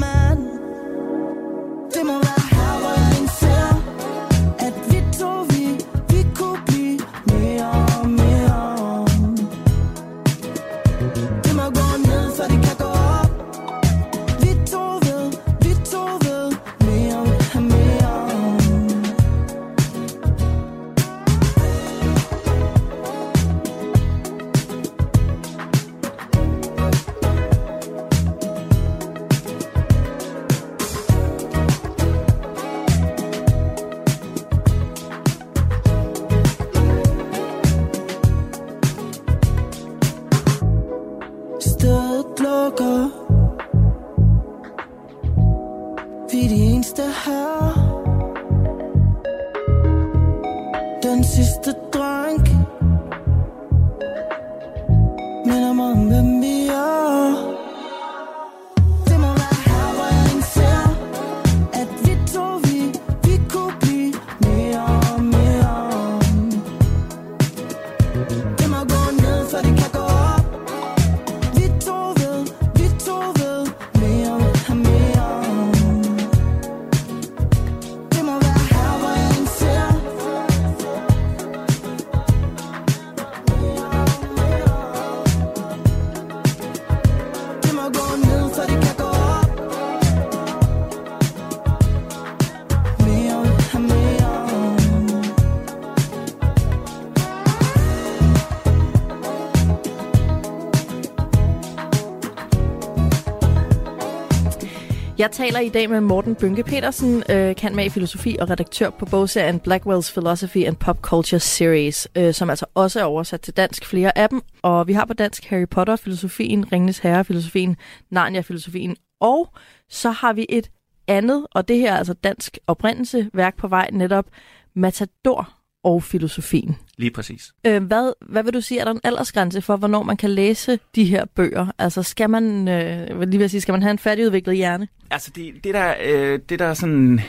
[105.18, 108.90] Jeg taler i dag med Morten Bynke Petersen, øh, kan med i filosofi og redaktør
[108.90, 113.56] på bogserien Blackwell's Philosophy and Pop Culture Series, øh, som altså også er oversat til
[113.56, 114.42] dansk flere af dem.
[114.62, 117.76] Og vi har på dansk Harry Potter, filosofien, Ringnes Herre, filosofien,
[118.10, 118.96] Narnia, filosofien.
[119.20, 119.48] Og
[119.88, 120.70] så har vi et
[121.08, 124.26] andet, og det her er altså dansk oprindelse, værk på vej netop,
[124.74, 125.55] Matador
[125.86, 126.76] og filosofien.
[126.96, 127.52] Lige præcis.
[127.66, 130.78] Øh, hvad, hvad vil du sige, er der en aldersgrænse for, hvornår man kan læse
[130.94, 131.66] de her bøger?
[131.78, 134.88] Altså skal man, øh, lige vil sige, skal man have en færdigudviklet hjerne?
[135.10, 137.20] Altså det, det, der, øh, det der sådan,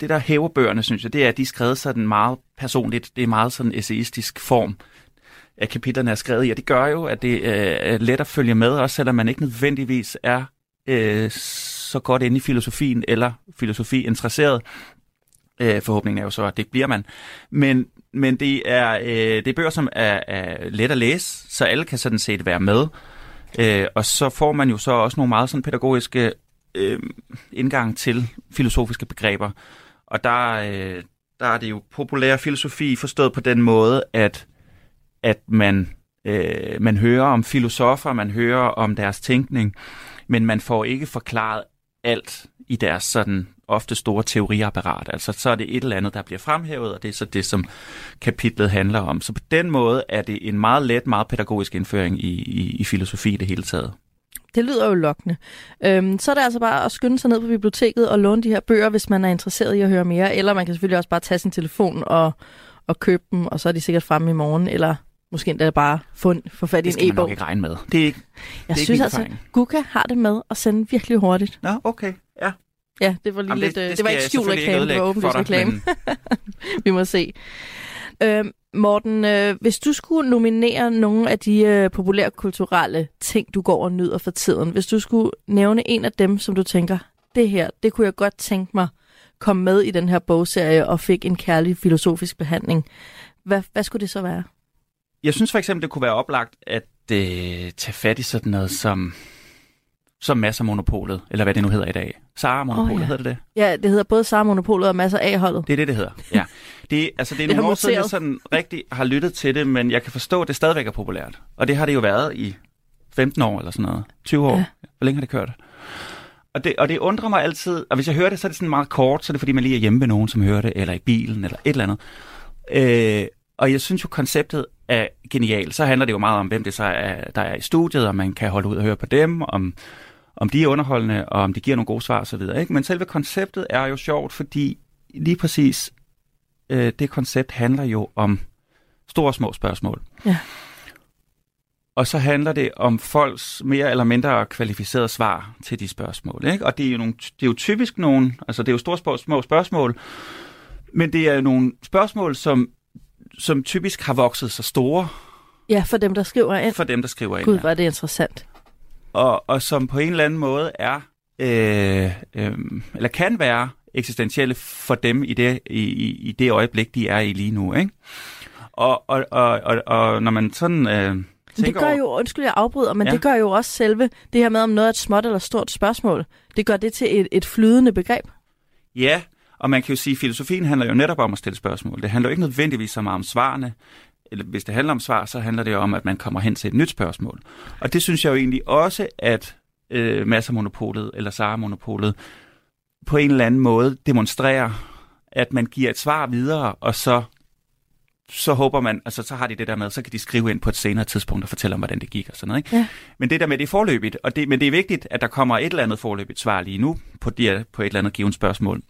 [0.00, 3.10] det der hæver bøgerne, synes jeg, det er, at de er skrevet sådan meget personligt.
[3.16, 4.76] Det er meget sådan essayistisk form
[5.58, 8.26] at kapitlerne er skrevet i, og det gør jo, at det øh, er let at
[8.26, 10.44] følge med, også selvom man ikke nødvendigvis er
[10.88, 14.62] øh, så godt inde i filosofien eller filosofi interesseret.
[15.60, 17.06] Øh, forhåbningen er jo så, at det bliver man.
[17.50, 21.64] Men, men det, er, øh, det er bøger, som er, er let at læse, så
[21.64, 22.86] alle kan sådan set være med.
[23.58, 26.32] Øh, og så får man jo så også nogle meget sådan pædagogiske
[26.74, 27.00] øh,
[27.52, 29.50] indgang til filosofiske begreber.
[30.06, 31.02] Og der, øh,
[31.40, 34.46] der er det jo populær filosofi forstået på den måde, at,
[35.22, 35.90] at man,
[36.26, 39.74] øh, man hører om filosofer, man hører om deres tænkning,
[40.28, 41.64] men man får ikke forklaret
[42.04, 45.10] alt i deres sådan ofte store teoriapparat.
[45.12, 47.44] Altså så er det et eller andet, der bliver fremhævet, og det er så det,
[47.44, 47.64] som
[48.20, 49.20] kapitlet handler om.
[49.20, 52.84] Så på den måde er det en meget let, meget pædagogisk indføring i, i, i
[52.84, 53.92] filosofi i det hele taget.
[54.54, 55.36] Det lyder jo lokkende.
[55.84, 58.48] Øhm, så er det altså bare at skynde sig ned på biblioteket og låne de
[58.48, 60.34] her bøger, hvis man er interesseret i at høre mere.
[60.36, 62.32] Eller man kan selvfølgelig også bare tage sin telefon og,
[62.86, 64.68] og købe dem, og så er de sikkert fremme i morgen.
[64.68, 64.94] Eller
[65.32, 67.30] måske endda bare få, få fat i Det en skal man nok e-bog.
[67.30, 67.76] ikke regne med.
[67.92, 69.40] Det er ikke, Jeg det er synes ikke altså, erfaring.
[69.52, 71.58] Guka har det med at sende virkelig hurtigt.
[71.62, 72.12] Nå, okay.
[72.42, 72.52] Ja.
[73.00, 75.06] Ja, det var lige Jamen, lidt, øh, det, det var ikke skjult reklame, det var
[75.08, 75.70] åbenlyst reklame.
[76.06, 76.16] men-
[76.84, 77.32] Vi må se.
[78.22, 83.84] Øhm, Morten, øh, hvis du skulle nominere nogle af de øh, populærkulturelle ting, du går
[83.84, 86.98] og nyder for tiden, hvis du skulle nævne en af dem, som du tænker,
[87.34, 88.88] det her, det kunne jeg godt tænke mig
[89.38, 92.84] komme med i den her bogserie og fik en kærlig filosofisk behandling.
[93.44, 94.42] Hvad, hvad skulle det så være?
[95.22, 96.82] Jeg synes for eksempel, det kunne være oplagt at
[97.12, 97.18] øh,
[97.76, 99.12] tage fat i sådan noget som,
[100.20, 102.18] som masser monopolet, eller hvad det nu hedder i dag.
[102.36, 103.06] Sara monopolet, oh, ja.
[103.06, 103.36] hedder det det?
[103.56, 105.66] Ja, det hedder både Sara Monopolet og masser af holdet.
[105.66, 106.10] Det er det, det hedder.
[106.34, 106.44] Ja.
[106.90, 109.90] Det, altså, det er nogle år siden, jeg sådan rigtig har lyttet til det, men
[109.90, 111.40] jeg kan forstå, at det stadigvæk er populært.
[111.56, 112.56] Og det har det jo været i
[113.14, 114.04] 15 år eller sådan noget.
[114.24, 114.56] 20 år.
[114.56, 114.64] Ja.
[114.98, 115.50] Hvor længe har det kørt?
[116.54, 118.56] Og det, og det undrer mig altid, og hvis jeg hører det, så er det
[118.56, 120.60] sådan meget kort, så er det fordi, man lige er hjemme ved nogen, som hører
[120.60, 121.98] det, eller i bilen, eller et eller andet.
[122.72, 123.26] Øh,
[123.58, 125.74] og jeg synes jo, konceptet er genialt.
[125.74, 128.14] Så handler det jo meget om, hvem det så er, der er i studiet, og
[128.14, 129.74] man kan holde ud og høre på dem, om,
[130.36, 132.42] om de er underholdende, og om de giver nogle gode svar osv.
[132.58, 132.72] Ikke?
[132.72, 134.78] Men selve konceptet er jo sjovt, fordi
[135.14, 135.92] lige præcis
[136.70, 138.40] øh, det koncept handler jo om
[139.08, 140.02] store og små spørgsmål.
[140.26, 140.36] Ja.
[141.96, 146.44] Og så handler det om folks mere eller mindre kvalificerede svar til de spørgsmål.
[146.52, 146.66] Ikke?
[146.66, 148.98] Og det er, jo nogle, det er jo typisk nogle, altså det er jo store
[148.98, 149.98] små, små spørgsmål,
[150.92, 152.68] men det er nogle spørgsmål, som,
[153.38, 155.08] som typisk har vokset så store
[155.68, 156.74] Ja, for dem, der skriver ind.
[156.74, 157.44] for dem, der skriver ind.
[157.44, 158.46] Gud, er det interessant.
[159.16, 161.00] Og, og som på en eller anden måde er,
[161.38, 162.58] øh, øh,
[162.94, 165.80] eller kan være eksistentielle for dem i det, i,
[166.28, 167.74] i, det øjeblik, de er i lige nu.
[167.74, 167.90] Ikke?
[168.72, 171.24] Og, og, og, og, og når man sådan øh, Men
[171.56, 173.06] det gør jo, undskyld jeg afbryder, men.
[173.06, 173.12] Ja.
[173.12, 175.70] det gør jo også selve det her med, om noget er et småt eller stort
[175.70, 176.24] spørgsmål.
[176.56, 178.24] Det gør det til et, et flydende begreb.
[178.94, 179.22] Ja,
[179.58, 182.02] og man kan jo sige, at filosofien handler jo netop om at stille spørgsmål.
[182.02, 183.72] Det handler jo ikke nødvendigvis så meget om svarene.
[184.32, 186.68] Eller hvis det handler om svar, så handler det om, at man kommer hen til
[186.68, 187.40] et nyt spørgsmål.
[187.80, 189.56] Og det synes jeg jo egentlig også, at
[189.90, 192.14] øh, Masser-monopolet eller Sara-monopolet
[193.06, 194.70] på en eller anden måde demonstrerer,
[195.32, 197.22] at man giver et svar videre, og så
[198.30, 200.60] så håber man, altså så har de det der med, så kan de skrive ind
[200.60, 202.58] på et senere tidspunkt og fortælle om, hvordan det gik og sådan noget.
[202.58, 202.76] Ikke?
[202.76, 202.86] Ja.
[203.18, 205.26] Men det der med, det er forløbigt, og det, men det er vigtigt, at der
[205.26, 208.34] kommer et eller andet forløbigt svar lige nu på, de, på et eller andet givet
[208.34, 208.82] spørgsmål.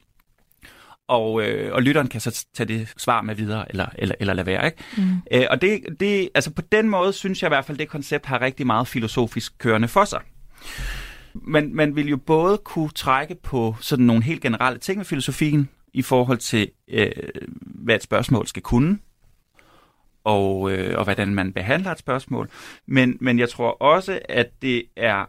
[1.08, 4.46] Og, øh, og lytteren kan så tage det svar med videre, eller, eller, eller lade
[4.46, 4.66] være.
[4.66, 4.78] Ikke?
[4.96, 5.02] Mm.
[5.32, 8.26] Øh, og det, det, altså på den måde synes jeg i hvert fald, det koncept
[8.26, 10.20] har rigtig meget filosofisk kørende for sig.
[11.34, 15.68] Man, man vil jo både kunne trække på sådan nogle helt generelle ting med filosofien,
[15.96, 17.10] i forhold til, øh,
[17.58, 18.98] hvad et spørgsmål skal kunne,
[20.24, 22.50] og, øh, og hvordan man behandler et spørgsmål.
[22.86, 25.24] Men, men jeg tror også, at det er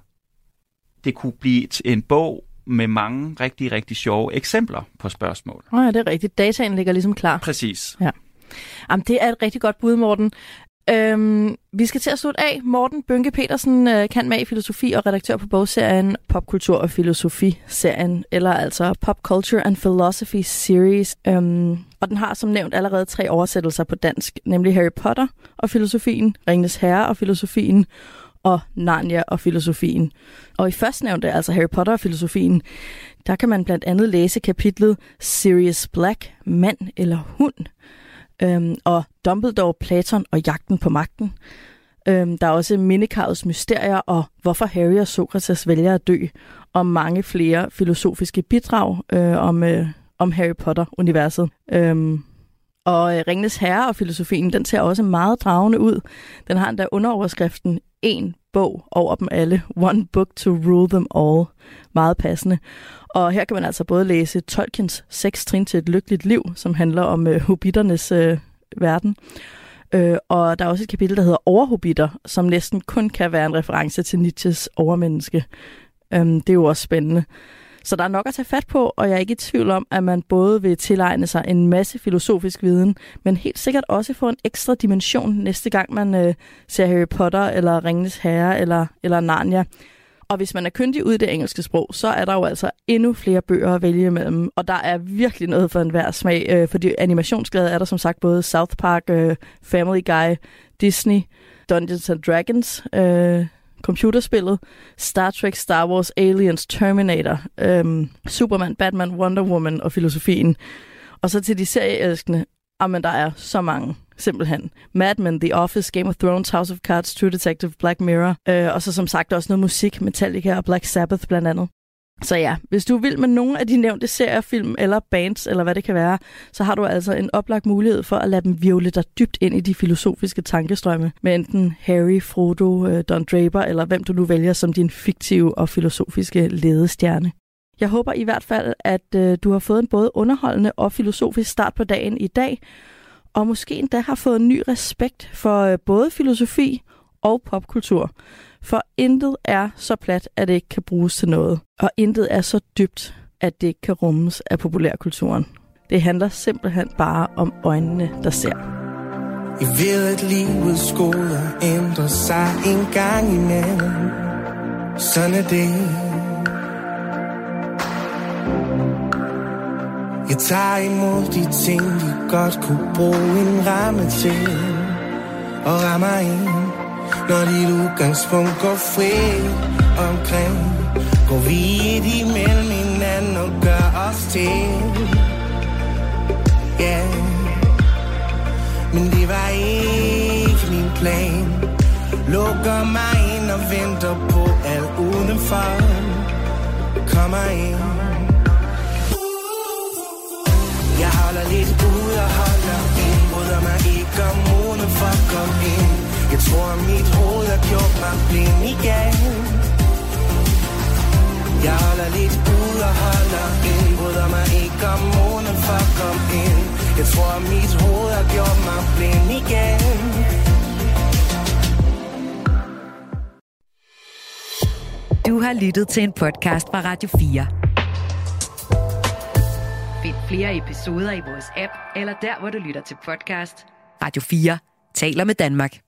[1.03, 5.63] det kunne blive en bog med mange rigtig, rigtig sjove eksempler på spørgsmål.
[5.73, 6.37] Åh oh, ja, det er rigtigt.
[6.37, 7.37] Dataen ligger ligesom klar.
[7.37, 7.97] Præcis.
[8.89, 10.31] Jamen, det er et rigtig godt bud, Morten.
[10.89, 12.61] Øhm, vi skal til at slutte af.
[12.63, 18.23] Morten Bønke Petersen øh, kan med i filosofi og redaktør på bogserien Popkultur og Filosofi-serien,
[18.31, 21.15] eller altså Pop Culture and Philosophy Series.
[21.27, 25.69] Øhm, og den har som nævnt allerede tre oversættelser på dansk, nemlig Harry Potter og
[25.69, 27.85] filosofien, Ringenes Herre og filosofien,
[28.47, 30.11] og Narnia og filosofien.
[30.57, 32.61] Og i førstnævnte, altså Harry Potter og filosofien,
[33.27, 37.53] der kan man blandt andet læse kapitlet Sirius Black, mand eller hund,
[38.43, 41.33] øhm, og Dumbledore, Platon og jagten på magten.
[42.07, 46.17] Øhm, der er også Mindekarvets mysterier og hvorfor Harry og Sokrates vælger at dø,
[46.73, 49.87] og mange flere filosofiske bidrag øh, om, øh,
[50.19, 51.49] om Harry Potter-universet.
[51.71, 52.23] Øhm,
[52.87, 55.99] og øh, Ringnes Herre og filosofien, den ser også meget dragende ud.
[56.47, 59.61] Den har endda underoverskriften en bog over dem alle.
[59.75, 61.45] One book to rule them all.
[61.95, 62.57] Meget passende.
[63.09, 66.73] Og her kan man altså både læse Tolkiens seks trin til et lykkeligt liv, som
[66.73, 68.37] handler om øh, hobbiternes øh,
[68.77, 69.15] verden.
[69.93, 73.45] Øh, og der er også et kapitel, der hedder Overhobitter, som næsten kun kan være
[73.45, 75.45] en reference til Nietzsches overmenneske.
[76.13, 77.23] Øhm, det er jo også spændende.
[77.87, 79.87] Så der er nok at tage fat på, og jeg er ikke i tvivl om,
[79.91, 84.29] at man både vil tilegne sig en masse filosofisk viden, men helt sikkert også få
[84.29, 86.33] en ekstra dimension næste gang man øh,
[86.67, 89.63] ser Harry Potter, eller Ringenes Herre, eller, eller Narnia.
[90.27, 92.69] Og hvis man er kyndig ud i det engelske sprog, så er der jo altså
[92.87, 94.49] endnu flere bøger at vælge imellem.
[94.55, 96.45] Og der er virkelig noget for enhver smag.
[96.49, 100.35] Øh, fordi animationsglade er der som sagt både South Park, øh, Family Guy,
[100.81, 101.21] Disney,
[101.69, 103.45] Dungeons and Dragons, øh,
[103.87, 104.59] computerspillet,
[104.97, 110.55] Star Trek, Star Wars, Aliens, Terminator, øhm, Superman, Batman, Wonder Woman og filosofien.
[111.21, 112.45] Og så til de serieelskende,
[112.89, 114.71] men der er så mange simpelthen.
[114.93, 118.73] Mad Men, The Office, Game of Thrones, House of Cards, True Detective, Black Mirror, øh,
[118.73, 121.67] og så som sagt også noget musik, Metallica og Black Sabbath blandt andet.
[122.23, 125.63] Så ja, hvis du vil med nogle af de nævnte serier, film eller bands, eller
[125.63, 126.17] hvad det kan være,
[126.53, 129.55] så har du altså en oplagt mulighed for at lade dem virvle dig dybt ind
[129.55, 134.25] i de filosofiske tankestrømme, med enten Harry, Frodo, øh, Don Draper, eller hvem du nu
[134.25, 137.31] vælger som din fiktive og filosofiske ledestjerne.
[137.79, 141.51] Jeg håber i hvert fald, at øh, du har fået en både underholdende og filosofisk
[141.51, 142.61] start på dagen i dag,
[143.33, 146.81] og måske endda har fået en ny respekt for øh, både filosofi
[147.21, 148.11] og popkultur.
[148.61, 151.59] For intet er så plat, at det ikke kan bruges til noget.
[151.79, 155.45] Og intet er så dybt, at det ikke kan rummes af populærkulturen.
[155.89, 158.77] Det handler simpelthen bare om øjnene, der ser.
[159.61, 164.11] I ved, at livets skoler ændrer sig en gang imellem.
[164.97, 165.69] Sådan er det.
[170.29, 174.49] Jeg tager imod de ting, de godt kunne bruge en ramme til.
[175.65, 176.66] Og rammer ind,
[177.29, 179.13] når dit udgangspunkt går fri
[180.09, 180.57] omkring.
[181.29, 181.59] Går vi
[181.97, 184.59] et imellem hinanden og gør os til.
[186.79, 187.09] Ja, yeah.
[188.93, 191.45] men det var ikke min plan.
[192.27, 195.69] Lukker mig ind og venter på alt udenfor.
[197.13, 197.83] Kommer ind.
[200.99, 205.55] Jeg holder lidt ud og holder ind Bryder mig ikke om moden for at komme
[205.77, 205.96] ind
[206.33, 209.15] jeg tror mit hoved har gjort mig blind igen
[211.67, 216.23] Jeg holder lidt ud og holder ind Bryder mig ikke om moden for at komme
[216.45, 216.61] ind
[216.99, 219.81] Jeg tror mit hoved har gjort mig blind igen
[225.27, 227.47] Du har lyttet til en podcast fra Radio 4.
[230.03, 233.65] Find flere episoder i vores app, eller der, hvor du lytter til podcast.
[234.01, 234.57] Radio 4
[234.93, 235.86] taler med Danmark.